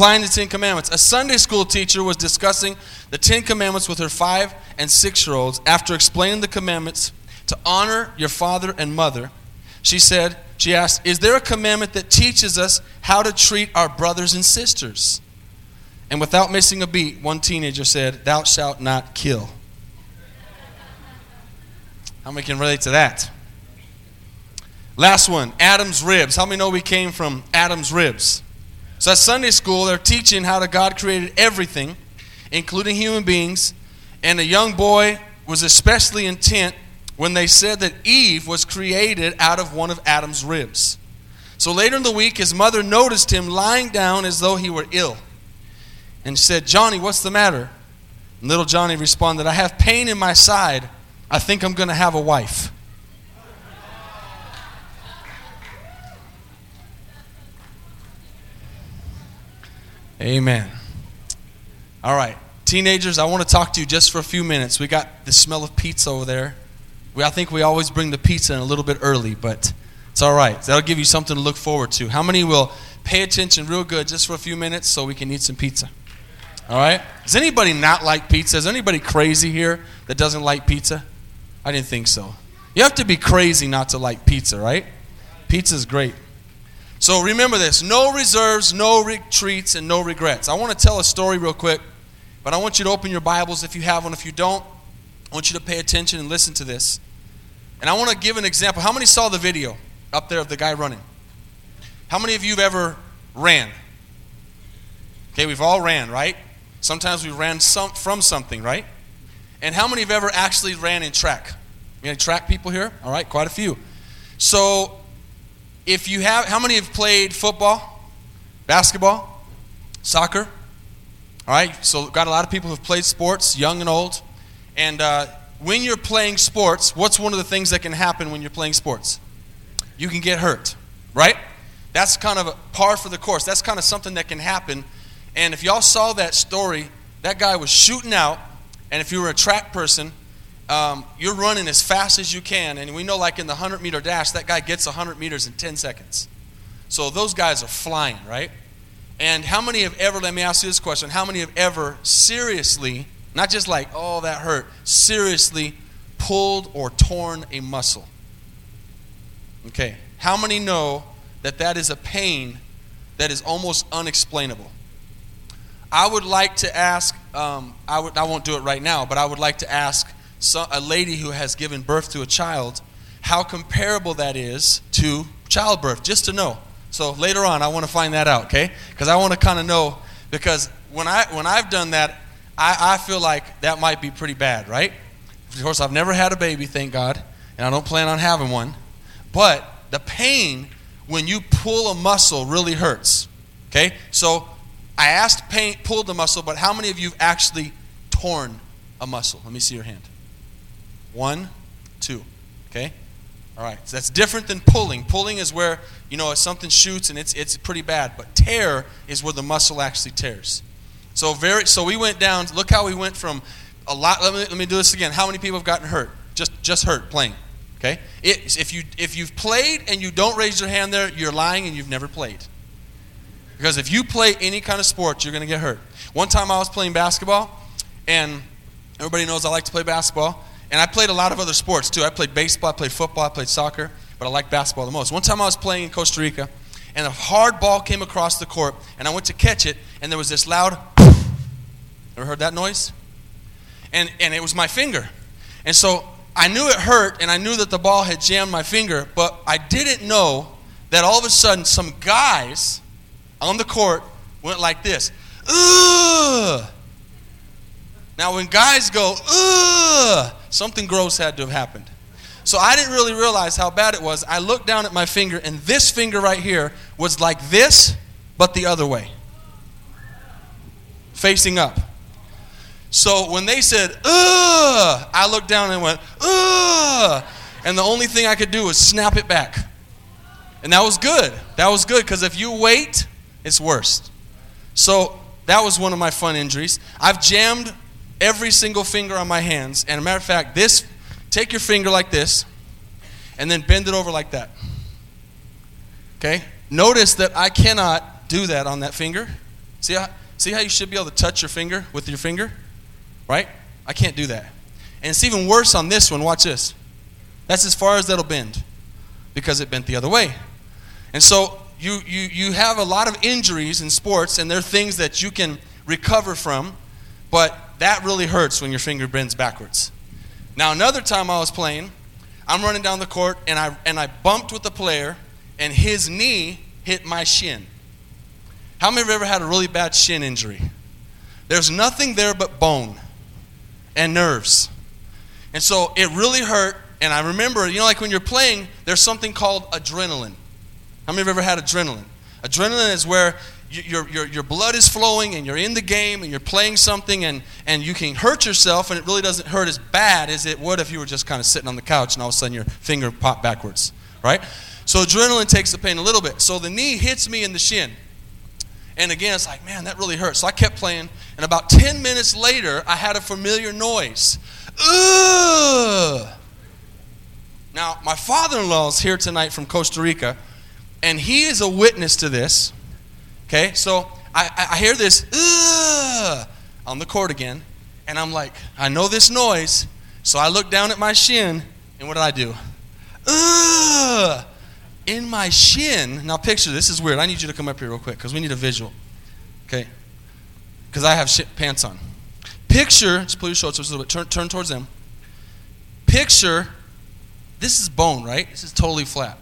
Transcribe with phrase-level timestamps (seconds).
[0.00, 0.88] applying the Ten Commandments.
[0.88, 2.74] A Sunday school teacher was discussing
[3.10, 5.60] the Ten Commandments with her five and six year olds.
[5.66, 7.12] After explaining the commandments
[7.48, 9.30] to honor your father and mother,
[9.82, 13.90] she said, she asked, Is there a commandment that teaches us how to treat our
[13.90, 15.20] brothers and sisters?
[16.10, 19.50] And without missing a beat, one teenager said, Thou shalt not kill.
[22.24, 23.30] How many can relate to that?
[24.96, 26.36] Last one Adam's ribs.
[26.36, 28.42] How many know we came from Adam's ribs?
[29.00, 31.96] So at Sunday school, they're teaching how the God created everything,
[32.52, 33.72] including human beings.
[34.22, 36.74] And a young boy was especially intent
[37.16, 40.98] when they said that Eve was created out of one of Adam's ribs.
[41.56, 44.84] So later in the week, his mother noticed him lying down as though he were
[44.90, 45.16] ill
[46.22, 47.70] and said, Johnny, what's the matter?
[48.42, 50.86] And little Johnny responded, I have pain in my side.
[51.30, 52.70] I think I'm going to have a wife.
[60.20, 60.70] Amen.
[62.04, 62.36] All right.
[62.66, 64.78] Teenagers, I want to talk to you just for a few minutes.
[64.78, 66.54] We got the smell of pizza over there.
[67.14, 69.72] We, I think we always bring the pizza in a little bit early, but
[70.12, 70.60] it's all right.
[70.62, 72.08] That'll give you something to look forward to.
[72.08, 72.70] How many will
[73.02, 75.88] pay attention real good just for a few minutes so we can eat some pizza?
[76.68, 77.00] All right?
[77.24, 78.58] Does anybody not like pizza?
[78.58, 81.02] Is anybody crazy here that doesn't like pizza?
[81.64, 82.34] I didn't think so.
[82.74, 84.84] You have to be crazy not to like pizza, right?
[85.48, 86.14] Pizza's great.
[87.10, 90.48] So remember this no reserves, no retreats, and no regrets.
[90.48, 91.80] I want to tell a story real quick,
[92.44, 94.12] but I want you to open your Bibles if you have one.
[94.12, 94.62] If you don't,
[95.32, 97.00] I want you to pay attention and listen to this.
[97.80, 98.80] And I want to give an example.
[98.80, 99.76] How many saw the video
[100.12, 101.00] up there of the guy running?
[102.06, 102.96] How many of you have ever
[103.34, 103.70] ran?
[105.32, 106.36] Okay, we've all ran, right?
[106.80, 108.84] Sometimes we ran some, from something, right?
[109.60, 111.54] And how many have ever actually ran in track?
[112.04, 112.92] Any track people here?
[113.02, 113.76] All right, quite a few.
[114.38, 114.99] So
[115.92, 118.00] if you have, how many have played football,
[118.66, 119.44] basketball,
[120.02, 120.46] soccer?
[121.48, 124.22] All right, so got a lot of people who've played sports, young and old.
[124.76, 125.26] And uh,
[125.58, 128.74] when you're playing sports, what's one of the things that can happen when you're playing
[128.74, 129.18] sports?
[129.98, 130.76] You can get hurt,
[131.12, 131.36] right?
[131.92, 133.44] That's kind of a par for the course.
[133.44, 134.84] That's kind of something that can happen.
[135.34, 136.88] And if y'all saw that story,
[137.22, 138.38] that guy was shooting out.
[138.92, 140.12] And if you were a track person,
[140.70, 142.78] um, you're running as fast as you can.
[142.78, 145.52] And we know, like in the 100 meter dash, that guy gets 100 meters in
[145.54, 146.28] 10 seconds.
[146.88, 148.52] So those guys are flying, right?
[149.18, 151.98] And how many have ever, let me ask you this question, how many have ever
[152.04, 155.74] seriously, not just like, oh, that hurt, seriously
[156.18, 158.06] pulled or torn a muscle?
[159.66, 159.96] Okay.
[160.18, 161.02] How many know
[161.42, 162.58] that that is a pain
[163.18, 164.70] that is almost unexplainable?
[165.90, 169.18] I would like to ask, um, I, would, I won't do it right now, but
[169.18, 170.08] I would like to ask
[170.54, 172.80] a lady who has given birth to a child,
[173.20, 176.58] how comparable that is to childbirth, just to know.
[176.90, 178.72] So later on, I want to find that out, okay?
[178.90, 179.98] Because I want to kind of know,
[180.30, 182.16] because when, I, when I've done that,
[182.58, 184.92] I, I feel like that might be pretty bad, right?
[185.52, 187.22] Of course, I've never had a baby, thank God,
[187.56, 188.74] and I don't plan on having one.
[189.32, 190.68] But the pain
[191.06, 193.28] when you pull a muscle really hurts,
[193.68, 193.94] okay?
[194.10, 194.48] So
[194.96, 197.72] I asked pain, pulled the muscle, but how many of you have actually
[198.10, 198.60] torn
[199.00, 199.40] a muscle?
[199.44, 200.02] Let me see your hand.
[201.12, 201.48] One,
[202.00, 202.22] two.
[202.70, 202.92] Okay?
[203.58, 203.78] All right.
[203.84, 205.04] So that's different than pulling.
[205.04, 208.12] Pulling is where, you know, something shoots and it's, it's pretty bad.
[208.16, 210.62] But tear is where the muscle actually tears.
[211.14, 213.42] So very so we went down, look how we went from
[213.86, 215.12] a lot let me, let me do this again.
[215.12, 216.10] How many people have gotten hurt?
[216.34, 217.34] Just just hurt playing.
[217.78, 217.98] Okay?
[218.22, 221.66] It, if you if you've played and you don't raise your hand there, you're lying
[221.66, 222.38] and you've never played.
[223.56, 225.78] Because if you play any kind of sport, you're going to get hurt.
[226.14, 227.50] One time I was playing basketball,
[228.08, 228.40] and
[228.98, 230.42] everybody knows I like to play basketball.
[230.70, 232.02] And I played a lot of other sports too.
[232.02, 235.10] I played baseball, I played football, I played soccer, but I liked basketball the most.
[235.12, 236.48] One time I was playing in Costa Rica,
[236.94, 240.10] and a hard ball came across the court, and I went to catch it, and
[240.12, 240.78] there was this loud.
[242.16, 242.92] Ever heard that noise?
[243.92, 245.08] And and it was my finger,
[245.64, 246.04] and so
[246.36, 249.34] I knew it hurt, and I knew that the ball had jammed my finger, but
[249.46, 250.48] I didn't know
[250.90, 252.80] that all of a sudden some guys
[253.40, 254.02] on the court
[254.42, 255.10] went like this.
[255.48, 256.70] Ugh!
[258.18, 261.90] Now, when guys go, ugh, something gross had to have happened.
[262.44, 264.24] So I didn't really realize how bad it was.
[264.24, 267.96] I looked down at my finger, and this finger right here was like this,
[268.36, 269.10] but the other way,
[271.12, 271.78] facing up.
[272.90, 277.24] So when they said, ugh, I looked down and went, ugh,
[277.64, 279.56] and the only thing I could do was snap it back.
[280.62, 281.32] And that was good.
[281.56, 283.06] That was good because if you wait,
[283.44, 284.10] it's worse.
[284.74, 286.80] So that was one of my fun injuries.
[287.00, 287.72] I've jammed
[288.20, 289.84] every single finger on my hands.
[289.88, 290.84] And a matter of fact, this,
[291.30, 292.44] take your finger like this,
[293.38, 294.50] and then bend it over like that.
[296.18, 296.44] Okay?
[296.70, 299.28] Notice that I cannot do that on that finger.
[299.80, 302.52] See how, see how you should be able to touch your finger with your finger?
[303.28, 303.48] Right?
[303.86, 304.44] I can't do that.
[305.02, 306.22] And it's even worse on this one.
[306.22, 306.74] Watch this.
[307.46, 308.62] That's as far as that'll bend
[309.34, 310.34] because it bent the other way.
[311.12, 314.98] And so you, you, you have a lot of injuries in sports, and they're things
[314.98, 316.76] that you can recover from,
[317.30, 319.90] but that really hurts when your finger bends backwards.
[320.56, 321.90] Now, another time I was playing,
[322.46, 325.16] I'm running down the court, and I, and I bumped with the player,
[325.58, 327.66] and his knee hit my shin.
[328.78, 330.60] How many of you ever had a really bad shin injury?
[331.48, 332.96] There's nothing there but bone
[333.96, 334.68] and nerves.
[335.52, 336.76] And so it really hurt.
[337.00, 340.34] And I remember, you know, like when you're playing, there's something called adrenaline.
[341.06, 342.04] How many of you ever had adrenaline?
[342.42, 343.36] Adrenaline is where
[343.70, 347.24] your, your, your blood is flowing and you're in the game and you're playing something
[347.24, 350.58] and, and you can hurt yourself and it really doesn't hurt as bad as it
[350.58, 352.36] would if you were just kind of sitting on the couch and all of a
[352.36, 353.92] sudden your finger popped backwards,
[354.24, 354.42] right?
[354.86, 356.40] So adrenaline takes the pain a little bit.
[356.40, 357.92] So the knee hits me in the shin.
[358.96, 360.40] And again, it's like, man, that really hurts.
[360.40, 364.38] So I kept playing, and about 10 minutes later, I had a familiar noise.
[364.84, 366.28] Ugh!
[367.72, 370.36] Now, my father in law is here tonight from Costa Rica,
[371.02, 372.72] and he is a witness to this.
[373.52, 375.24] Okay, so I, I hear this
[376.86, 377.62] on the court again,
[378.06, 379.88] and I'm like, I know this noise,
[380.22, 381.60] so I look down at my shin,
[381.98, 382.54] and what did I do?
[383.26, 384.46] Ugh!
[385.06, 387.18] In my shin, now picture this is weird.
[387.18, 388.92] I need you to come up here real quick because we need a visual.
[389.66, 389.88] Okay?
[390.88, 391.98] Because I have pants on.
[392.68, 394.86] Picture, just pull your shorts a little bit, turn, turn towards them.
[396.06, 396.68] Picture,
[397.58, 398.48] this is bone, right?
[398.48, 399.38] This is totally flat.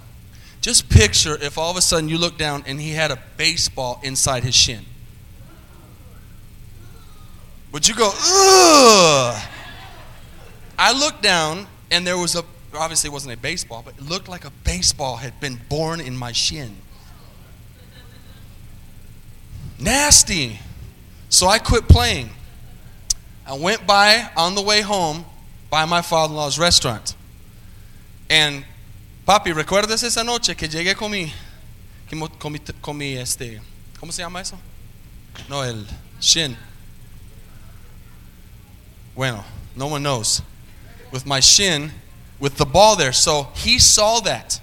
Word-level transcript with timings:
Just 0.61 0.89
picture 0.89 1.37
if 1.41 1.57
all 1.57 1.71
of 1.71 1.77
a 1.77 1.81
sudden 1.81 2.09
you 2.09 2.19
look 2.19 2.37
down 2.37 2.65
and 2.67 2.81
he 2.81 2.91
had 2.91 3.11
a 3.11 3.19
baseball 3.37 4.01
inside 4.03 4.43
his 4.43 4.55
shin. 4.55 4.85
Would 7.73 7.87
you 7.87 7.95
go, 7.95 8.09
ugh? 8.09 9.43
I 10.79 10.93
looked 10.99 11.23
down 11.23 11.67
and 11.91 12.07
there 12.07 12.19
was 12.19 12.35
a, 12.35 12.43
obviously 12.75 13.09
it 13.09 13.13
wasn't 13.13 13.35
a 13.35 13.39
baseball, 13.39 13.83
but 13.85 13.95
it 13.95 14.03
looked 14.03 14.29
like 14.29 14.45
a 14.45 14.51
baseball 14.65 15.17
had 15.17 15.39
been 15.41 15.61
born 15.69 16.01
in 16.01 16.17
my 16.17 16.33
shin. 16.33 16.77
Nasty. 19.79 20.59
So 21.29 21.47
I 21.47 21.59
quit 21.59 21.89
playing. 21.89 22.31
I 23.47 23.55
went 23.55 23.87
by 23.87 24.29
on 24.37 24.55
the 24.55 24.63
way 24.63 24.81
home 24.81 25.25
by 25.71 25.85
my 25.85 26.03
father 26.03 26.33
in 26.33 26.37
law's 26.37 26.59
restaurant. 26.59 27.15
And 28.31 28.65
Papi, 29.29 29.53
¿recuerdas 29.53 30.03
esa 30.05 30.25
noche 30.25 30.57
que 30.57 30.71
llegué 30.71 30.97
con 30.97 31.11
mi, 31.11 31.31
con 32.39 32.51
mi, 32.51 32.59
con 32.81 32.97
mi 32.97 33.13
este, 33.13 33.61
¿cómo 34.01 34.11
se 34.11 34.23
llama 34.23 34.41
eso? 34.41 34.59
No, 35.51 35.63
el 35.63 35.87
shin. 36.19 36.57
Bueno, 39.15 39.45
no 39.77 39.85
one 39.85 40.03
knows. 40.03 40.43
With 41.13 41.27
my 41.27 41.41
shin, 41.41 41.93
with 42.41 42.57
the 42.57 42.65
ball 42.65 42.97
there. 42.97 43.13
So 43.13 43.49
he 43.55 43.79
saw 43.79 44.21
that. 44.21 44.63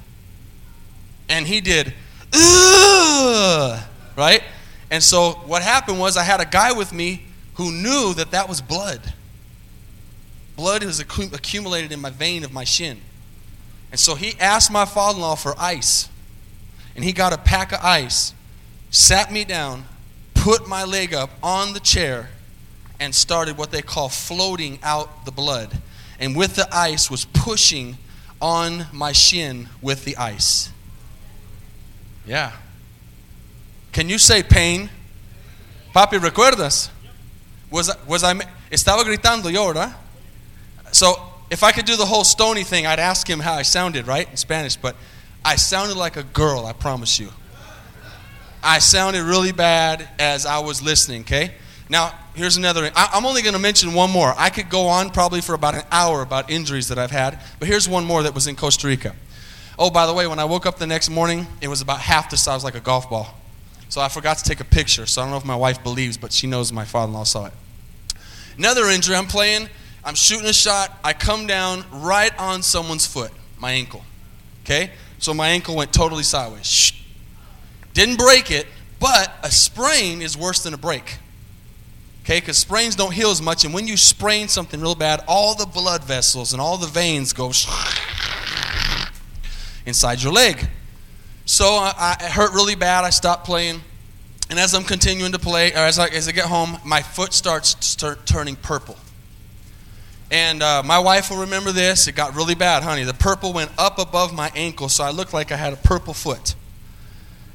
And 1.30 1.46
he 1.46 1.62
did, 1.62 1.94
Ugh! 2.34 3.80
right? 4.18 4.42
And 4.90 5.04
so 5.04 5.34
what 5.46 5.62
happened 5.62 6.00
was 6.00 6.18
I 6.18 6.24
had 6.24 6.42
a 6.42 6.46
guy 6.46 6.72
with 6.72 6.92
me 6.92 7.22
who 7.54 7.72
knew 7.72 8.16
that 8.16 8.32
that 8.32 8.50
was 8.50 8.62
blood. 8.62 9.14
Blood 10.56 10.84
was 10.84 11.00
accumulated 11.00 11.92
in 11.92 12.02
my 12.02 12.10
vein 12.10 12.44
of 12.44 12.52
my 12.52 12.64
shin. 12.64 13.00
And 13.96 14.00
so 14.02 14.16
he 14.16 14.38
asked 14.42 14.74
my 14.74 14.84
father 14.84 15.16
in 15.16 15.22
law 15.22 15.36
for 15.36 15.56
ice. 15.58 16.10
And 16.98 17.06
he 17.06 17.14
got 17.14 17.32
a 17.32 17.38
pack 17.38 17.72
of 17.72 17.80
ice, 17.82 18.34
sat 18.90 19.32
me 19.32 19.46
down, 19.46 19.86
put 20.34 20.68
my 20.68 20.84
leg 20.84 21.14
up 21.14 21.30
on 21.42 21.72
the 21.72 21.80
chair, 21.80 22.30
and 23.00 23.16
started 23.16 23.58
what 23.58 23.72
they 23.72 23.82
call 23.82 24.10
floating 24.10 24.80
out 24.84 25.24
the 25.24 25.32
blood. 25.32 25.80
And 26.20 26.36
with 26.36 26.58
the 26.58 26.68
ice, 26.76 27.10
was 27.10 27.24
pushing 27.24 27.96
on 28.42 28.88
my 28.92 29.14
shin 29.14 29.70
with 29.82 30.04
the 30.04 30.18
ice. 30.18 30.72
Yeah. 32.28 32.52
Can 33.94 34.10
you 34.10 34.18
say 34.18 34.44
pain? 34.44 34.90
Papi, 35.96 36.20
¿recuerdas? 36.20 36.90
Was, 37.72 37.90
was 38.06 38.26
I, 38.26 38.34
estaba 38.70 39.06
gritando 39.06 39.50
yo, 39.50 39.68
¿verdad? 39.68 39.94
So 40.92 41.35
if 41.50 41.64
I 41.64 41.72
could 41.72 41.86
do 41.86 41.96
the 41.96 42.06
whole 42.06 42.24
stony 42.24 42.64
thing, 42.64 42.86
I'd 42.86 43.00
ask 43.00 43.30
him 43.30 43.40
how 43.40 43.54
I 43.54 43.62
sounded, 43.62 44.08
right, 44.08 44.30
in 44.30 44.38
Spanish, 44.38 44.76
but 44.76 44.96
I 45.44 45.56
sounded 45.58 45.98
like 45.98 46.18
a 46.18 46.24
girl, 46.24 46.66
I 46.66 46.74
promise 46.74 47.20
you. 47.20 47.30
I 48.64 48.80
sounded 48.80 49.24
really 49.24 49.52
bad 49.52 50.08
as 50.18 50.46
I 50.46 50.60
was 50.60 50.82
listening, 50.82 51.22
okay? 51.22 51.52
Now, 51.88 52.18
here's 52.34 52.58
another. 52.58 52.92
I'm 52.96 53.26
only 53.26 53.44
going 53.44 53.54
to 53.54 53.60
mention 53.60 53.94
one 53.94 54.10
more. 54.10 54.34
I 54.36 54.50
could 54.50 54.70
go 54.70 54.88
on 54.88 55.12
probably 55.12 55.42
for 55.42 55.54
about 55.54 55.76
an 55.76 55.84
hour 55.92 56.24
about 56.24 56.50
injuries 56.50 56.88
that 56.88 56.98
I've 56.98 57.12
had, 57.12 57.40
but 57.60 57.68
here's 57.68 57.88
one 57.88 58.06
more 58.06 58.24
that 58.24 58.34
was 58.34 58.48
in 58.48 58.56
Costa 58.56 58.88
Rica. 58.88 59.16
Oh, 59.78 59.92
by 59.92 60.08
the 60.08 60.14
way, 60.14 60.26
when 60.26 60.40
I 60.40 60.46
woke 60.46 60.66
up 60.66 60.80
the 60.80 60.88
next 60.88 61.10
morning, 61.10 61.46
it 61.62 61.68
was 61.68 61.82
about 61.82 62.00
half 62.00 62.32
the 62.32 62.38
size 62.38 62.64
like 62.64 62.76
a 62.76 62.80
golf 62.80 63.08
ball. 63.10 63.36
So 63.90 64.02
I 64.02 64.10
forgot 64.10 64.40
to 64.40 64.44
take 64.44 64.62
a 64.62 64.66
picture, 64.66 65.06
so 65.06 65.22
I 65.22 65.26
don't 65.26 65.32
know 65.32 65.38
if 65.38 65.46
my 65.46 65.56
wife 65.56 65.84
believes, 65.84 66.18
but 66.18 66.34
she 66.34 66.48
knows 66.48 66.74
my 66.74 66.86
father 66.86 67.10
in 67.10 67.14
law 67.14 67.24
saw 67.24 67.46
it. 67.46 67.54
Another 68.58 68.86
injury, 68.86 69.16
I'm 69.16 69.28
playing 69.28 69.70
I'm 70.06 70.14
shooting 70.14 70.46
a 70.46 70.54
shot. 70.54 70.96
I 71.04 71.14
come 71.14 71.48
down 71.48 71.84
right 71.92 72.32
on 72.40 72.62
someone's 72.62 73.08
foot, 73.08 73.32
my 73.58 73.72
ankle. 73.72 74.04
Okay? 74.64 74.92
So 75.18 75.34
my 75.34 75.50
ankle 75.50 75.76
went 75.76 75.92
totally 75.92 76.24
sideways. 76.24 76.68
Shh. 76.68 76.92
Didn't 77.94 78.18
break 78.18 78.52
it, 78.52 78.68
but 79.00 79.34
a 79.42 79.50
sprain 79.50 80.22
is 80.22 80.38
worse 80.38 80.62
than 80.62 80.76
a 80.76 80.78
break. 80.78 81.18
Okay? 82.24 82.40
Because 82.40 82.58
sprains 82.58 82.96
don't 82.96 83.14
heal 83.14 83.32
as 83.32 83.42
much. 83.42 83.66
And 83.66 83.74
when 83.74 83.88
you 83.88 83.98
sprain 83.98 84.48
something 84.48 84.80
real 84.80 84.94
bad, 84.94 85.24
all 85.28 85.56
the 85.56 85.66
blood 85.66 86.04
vessels 86.04 86.54
and 86.54 86.62
all 86.62 86.78
the 86.78 86.88
veins 86.88 87.34
go 87.34 87.52
inside 89.88 90.22
your 90.22 90.34
leg. 90.34 90.68
So 91.46 91.66
I, 91.66 92.16
I 92.20 92.26
hurt 92.26 92.54
really 92.54 92.76
bad. 92.76 93.06
I 93.06 93.10
stopped 93.10 93.46
playing. 93.46 93.82
And 94.52 94.60
as 94.60 94.76
I'm 94.76 94.84
continuing 94.84 95.32
to 95.32 95.40
play, 95.40 95.72
or 95.74 95.78
as 95.78 95.98
I, 95.98 96.08
as 96.10 96.28
I 96.28 96.32
get 96.32 96.46
home, 96.46 96.78
my 96.86 97.02
foot 97.02 97.34
starts 97.34 97.76
start 97.84 98.28
turning 98.28 98.56
purple. 98.56 98.98
And 100.32 100.64
uh, 100.64 100.82
my 100.84 101.00
wife 101.00 101.30
will 101.30 101.42
remember 101.42 101.72
this. 101.72 102.08
It 102.08 102.14
got 102.14 102.36
really 102.36 102.56
bad, 102.56 102.84
honey. 102.84 103.04
The 103.04 103.14
purple 103.14 103.54
went 103.54 103.72
up 103.78 104.00
above 104.00 104.34
my 104.34 104.52
ankle, 104.56 104.90
so 104.90 105.04
I 105.04 105.12
looked 105.12 105.34
like 105.34 105.52
I 105.52 105.56
had 105.56 105.74
a 105.74 105.78
purple 105.78 106.14
foot. 106.14 106.56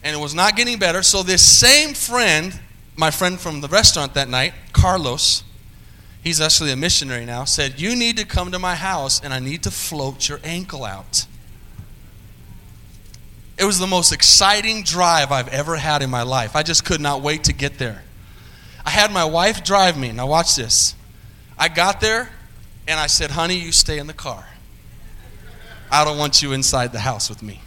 And 0.02 0.14
it 0.14 0.18
was 0.18 0.34
not 0.34 0.56
getting 0.56 0.78
better. 0.78 1.02
So, 1.02 1.22
this 1.22 1.42
same 1.42 1.94
friend, 1.94 2.58
my 2.96 3.10
friend 3.10 3.38
from 3.38 3.60
the 3.60 3.68
restaurant 3.68 4.14
that 4.14 4.28
night, 4.28 4.54
Carlos, 4.72 5.42
he's 6.22 6.40
actually 6.40 6.70
a 6.70 6.76
missionary 6.76 7.26
now, 7.26 7.44
said, 7.44 7.80
You 7.80 7.96
need 7.96 8.16
to 8.16 8.24
come 8.24 8.52
to 8.52 8.58
my 8.58 8.76
house 8.76 9.20
and 9.20 9.34
I 9.34 9.40
need 9.40 9.64
to 9.64 9.70
float 9.70 10.28
your 10.28 10.40
ankle 10.44 10.84
out. 10.84 11.26
It 13.58 13.64
was 13.64 13.78
the 13.78 13.86
most 13.86 14.10
exciting 14.10 14.84
drive 14.84 15.32
I've 15.32 15.48
ever 15.48 15.76
had 15.76 16.00
in 16.00 16.08
my 16.08 16.22
life. 16.22 16.56
I 16.56 16.62
just 16.62 16.86
could 16.86 17.00
not 17.00 17.20
wait 17.20 17.44
to 17.44 17.52
get 17.52 17.76
there. 17.76 18.02
I 18.86 18.90
had 18.90 19.12
my 19.12 19.26
wife 19.26 19.62
drive 19.64 19.98
me. 19.98 20.12
Now, 20.12 20.28
watch 20.28 20.56
this. 20.56 20.94
I 21.58 21.68
got 21.68 22.00
there, 22.00 22.30
and 22.87 22.99
I 22.99 23.06
said, 23.06 23.30
honey, 23.30 23.56
you 23.56 23.72
stay 23.72 23.99
in 23.99 24.06
the 24.06 24.12
car. 24.12 24.44
I 25.90 26.04
don't 26.04 26.18
want 26.18 26.42
you 26.42 26.52
inside 26.52 26.92
the 26.92 27.00
house 27.00 27.28
with 27.28 27.42
me. 27.42 27.60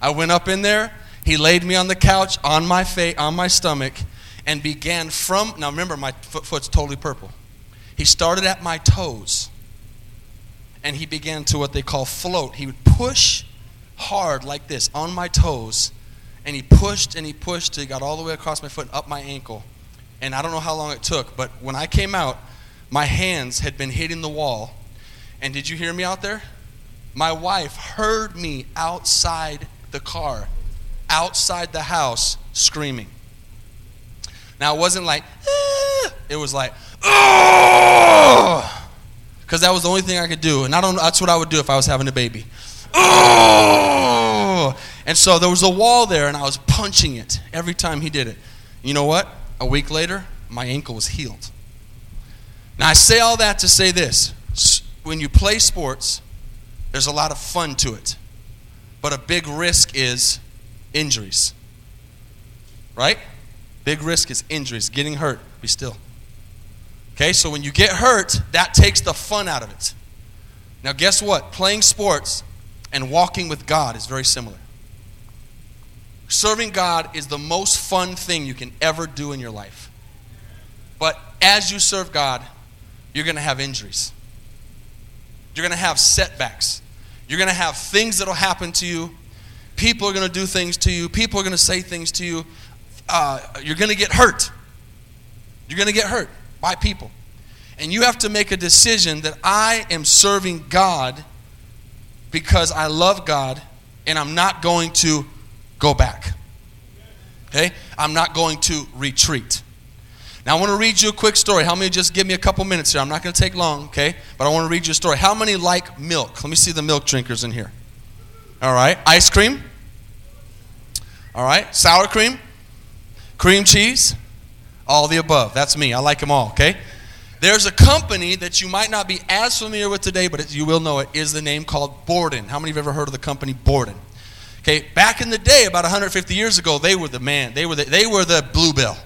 I 0.00 0.10
went 0.10 0.30
up 0.30 0.48
in 0.48 0.62
there. 0.62 0.92
He 1.24 1.36
laid 1.36 1.64
me 1.64 1.74
on 1.74 1.88
the 1.88 1.94
couch 1.94 2.38
on 2.42 2.66
my 2.66 2.84
face, 2.84 3.16
on 3.18 3.34
my 3.34 3.48
stomach, 3.48 3.92
and 4.46 4.62
began 4.62 5.10
from. 5.10 5.54
Now 5.58 5.70
remember, 5.70 5.96
my 5.96 6.12
foot, 6.12 6.46
foot's 6.46 6.68
totally 6.68 6.96
purple. 6.96 7.30
He 7.96 8.04
started 8.04 8.44
at 8.44 8.62
my 8.62 8.78
toes, 8.78 9.50
and 10.82 10.96
he 10.96 11.04
began 11.04 11.44
to 11.44 11.58
what 11.58 11.72
they 11.72 11.82
call 11.82 12.04
float. 12.04 12.54
He 12.54 12.66
would 12.66 12.84
push 12.84 13.44
hard 13.96 14.44
like 14.44 14.68
this 14.68 14.88
on 14.94 15.12
my 15.12 15.28
toes, 15.28 15.92
and 16.46 16.56
he 16.56 16.62
pushed 16.62 17.14
and 17.14 17.26
he 17.26 17.32
pushed 17.32 17.74
till 17.74 17.82
he 17.82 17.86
got 17.86 18.00
all 18.00 18.16
the 18.16 18.22
way 18.22 18.32
across 18.32 18.62
my 18.62 18.68
foot 18.68 18.86
and 18.86 18.94
up 18.94 19.08
my 19.08 19.20
ankle, 19.20 19.64
and 20.22 20.34
I 20.34 20.40
don't 20.40 20.52
know 20.52 20.60
how 20.60 20.74
long 20.74 20.92
it 20.92 21.02
took, 21.02 21.36
but 21.36 21.50
when 21.60 21.76
I 21.76 21.86
came 21.86 22.14
out, 22.14 22.38
my 22.90 23.04
hands 23.04 23.60
had 23.60 23.76
been 23.76 23.90
hitting 23.90 24.20
the 24.20 24.28
wall. 24.28 24.74
And 25.40 25.54
did 25.54 25.68
you 25.68 25.76
hear 25.76 25.92
me 25.92 26.04
out 26.04 26.22
there? 26.22 26.42
My 27.14 27.32
wife 27.32 27.76
heard 27.76 28.36
me 28.36 28.66
outside 28.76 29.66
the 29.90 30.00
car, 30.00 30.48
outside 31.08 31.72
the 31.72 31.82
house, 31.82 32.36
screaming. 32.52 33.08
Now, 34.60 34.74
it 34.74 34.78
wasn't 34.78 35.06
like, 35.06 35.22
ah, 35.48 36.12
it 36.28 36.36
was 36.36 36.52
like, 36.52 36.72
because 39.40 39.60
that 39.60 39.70
was 39.70 39.82
the 39.82 39.88
only 39.88 40.02
thing 40.02 40.18
I 40.18 40.26
could 40.26 40.40
do. 40.40 40.64
And 40.64 40.74
I 40.74 40.80
don't, 40.80 40.96
that's 40.96 41.20
what 41.20 41.30
I 41.30 41.36
would 41.36 41.48
do 41.48 41.60
if 41.60 41.70
I 41.70 41.76
was 41.76 41.86
having 41.86 42.08
a 42.08 42.12
baby. 42.12 42.44
Oh! 42.94 44.76
And 45.06 45.16
so 45.16 45.38
there 45.38 45.48
was 45.48 45.62
a 45.62 45.70
wall 45.70 46.06
there, 46.06 46.26
and 46.28 46.36
I 46.36 46.42
was 46.42 46.56
punching 46.56 47.16
it 47.16 47.40
every 47.52 47.74
time 47.74 48.00
he 48.00 48.10
did 48.10 48.26
it. 48.26 48.36
You 48.82 48.94
know 48.94 49.04
what? 49.04 49.28
A 49.60 49.66
week 49.66 49.90
later, 49.90 50.26
my 50.48 50.66
ankle 50.66 50.94
was 50.94 51.08
healed. 51.08 51.50
Now, 52.78 52.88
I 52.88 52.92
say 52.92 53.18
all 53.20 53.36
that 53.38 53.58
to 53.60 53.68
say 53.68 53.90
this 53.90 54.32
when 55.02 55.20
you 55.20 55.28
play 55.28 55.58
sports, 55.58 56.20
there's 56.92 57.06
a 57.06 57.12
lot 57.12 57.30
of 57.30 57.38
fun 57.38 57.74
to 57.76 57.94
it, 57.94 58.16
but 59.02 59.12
a 59.12 59.18
big 59.18 59.46
risk 59.46 59.94
is 59.94 60.38
injuries. 60.92 61.54
Right? 62.94 63.18
Big 63.84 64.02
risk 64.02 64.30
is 64.30 64.44
injuries, 64.48 64.90
getting 64.90 65.14
hurt. 65.14 65.40
Be 65.60 65.68
still. 65.68 65.96
Okay, 67.14 67.32
so 67.32 67.50
when 67.50 67.62
you 67.62 67.72
get 67.72 67.90
hurt, 67.90 68.40
that 68.52 68.74
takes 68.74 69.00
the 69.00 69.12
fun 69.12 69.48
out 69.48 69.62
of 69.62 69.72
it. 69.72 69.94
Now, 70.84 70.92
guess 70.92 71.20
what? 71.20 71.50
Playing 71.52 71.82
sports 71.82 72.44
and 72.92 73.10
walking 73.10 73.48
with 73.48 73.66
God 73.66 73.96
is 73.96 74.06
very 74.06 74.24
similar. 74.24 74.58
Serving 76.28 76.70
God 76.70 77.16
is 77.16 77.26
the 77.26 77.38
most 77.38 77.78
fun 77.78 78.14
thing 78.14 78.46
you 78.46 78.54
can 78.54 78.72
ever 78.80 79.06
do 79.06 79.32
in 79.32 79.40
your 79.40 79.50
life. 79.50 79.90
But 80.98 81.18
as 81.40 81.72
you 81.72 81.78
serve 81.78 82.12
God, 82.12 82.42
you're 83.18 83.24
going 83.24 83.34
to 83.34 83.42
have 83.42 83.58
injuries. 83.58 84.12
You're 85.52 85.64
going 85.64 85.72
to 85.72 85.76
have 85.76 85.98
setbacks. 85.98 86.80
You're 87.26 87.38
going 87.38 87.48
to 87.48 87.54
have 87.54 87.76
things 87.76 88.18
that 88.18 88.28
will 88.28 88.34
happen 88.34 88.70
to 88.70 88.86
you. 88.86 89.10
People 89.74 90.06
are 90.06 90.12
going 90.12 90.24
to 90.24 90.32
do 90.32 90.46
things 90.46 90.76
to 90.76 90.92
you. 90.92 91.08
People 91.08 91.40
are 91.40 91.42
going 91.42 91.50
to 91.50 91.58
say 91.58 91.80
things 91.80 92.12
to 92.12 92.24
you. 92.24 92.46
Uh, 93.08 93.40
you're 93.64 93.74
going 93.74 93.90
to 93.90 93.96
get 93.96 94.12
hurt. 94.12 94.52
You're 95.68 95.76
going 95.76 95.88
to 95.88 95.92
get 95.92 96.06
hurt 96.06 96.30
by 96.60 96.76
people. 96.76 97.10
And 97.80 97.92
you 97.92 98.02
have 98.02 98.18
to 98.18 98.28
make 98.28 98.52
a 98.52 98.56
decision 98.56 99.22
that 99.22 99.36
I 99.42 99.84
am 99.90 100.04
serving 100.04 100.66
God 100.68 101.24
because 102.30 102.70
I 102.70 102.86
love 102.86 103.26
God 103.26 103.60
and 104.06 104.16
I'm 104.16 104.36
not 104.36 104.62
going 104.62 104.92
to 104.92 105.24
go 105.80 105.92
back. 105.92 106.34
Okay? 107.48 107.72
I'm 107.98 108.14
not 108.14 108.32
going 108.32 108.60
to 108.60 108.86
retreat. 108.94 109.62
Now, 110.48 110.56
I 110.56 110.60
want 110.60 110.70
to 110.70 110.78
read 110.78 111.02
you 111.02 111.10
a 111.10 111.12
quick 111.12 111.36
story. 111.36 111.62
How 111.62 111.74
many 111.74 111.90
just 111.90 112.14
give 112.14 112.26
me 112.26 112.32
a 112.32 112.38
couple 112.38 112.64
minutes 112.64 112.92
here? 112.92 113.02
I'm 113.02 113.08
not 113.10 113.22
going 113.22 113.34
to 113.34 113.38
take 113.38 113.54
long, 113.54 113.84
okay? 113.88 114.16
But 114.38 114.46
I 114.46 114.48
want 114.48 114.64
to 114.64 114.70
read 114.70 114.86
you 114.86 114.92
a 114.92 114.94
story. 114.94 115.18
How 115.18 115.34
many 115.34 115.56
like 115.56 116.00
milk? 116.00 116.42
Let 116.42 116.48
me 116.48 116.56
see 116.56 116.72
the 116.72 116.80
milk 116.80 117.04
drinkers 117.04 117.44
in 117.44 117.50
here. 117.50 117.70
All 118.62 118.72
right. 118.72 118.96
Ice 119.04 119.28
cream? 119.28 119.62
All 121.34 121.44
right. 121.44 121.76
Sour 121.76 122.06
cream? 122.06 122.38
Cream 123.36 123.64
cheese? 123.64 124.14
All 124.86 125.06
the 125.06 125.18
above. 125.18 125.52
That's 125.52 125.76
me. 125.76 125.92
I 125.92 125.98
like 125.98 126.20
them 126.20 126.30
all, 126.30 126.48
okay? 126.52 126.78
There's 127.40 127.66
a 127.66 127.72
company 127.72 128.34
that 128.36 128.62
you 128.62 128.68
might 128.68 128.90
not 128.90 129.06
be 129.06 129.20
as 129.28 129.58
familiar 129.58 129.90
with 129.90 130.00
today, 130.00 130.28
but 130.28 130.54
you 130.54 130.64
will 130.64 130.80
know 130.80 131.00
it, 131.00 131.10
is 131.12 131.34
the 131.34 131.42
name 131.42 131.64
called 131.64 132.06
Borden. 132.06 132.46
How 132.46 132.58
many 132.58 132.70
have 132.70 132.78
ever 132.78 132.94
heard 132.94 133.06
of 133.06 133.12
the 133.12 133.18
company 133.18 133.52
Borden? 133.52 133.96
Okay, 134.60 134.86
back 134.94 135.20
in 135.20 135.28
the 135.28 135.36
day, 135.36 135.66
about 135.66 135.84
150 135.84 136.34
years 136.34 136.58
ago, 136.58 136.78
they 136.78 136.96
were 136.96 137.08
the 137.08 137.20
man. 137.20 137.52
They 137.52 137.66
were 137.66 137.74
the, 137.74 137.84
they 137.84 138.06
were 138.06 138.24
the 138.24 138.48
Blue 138.54 138.72
Bell. 138.72 138.96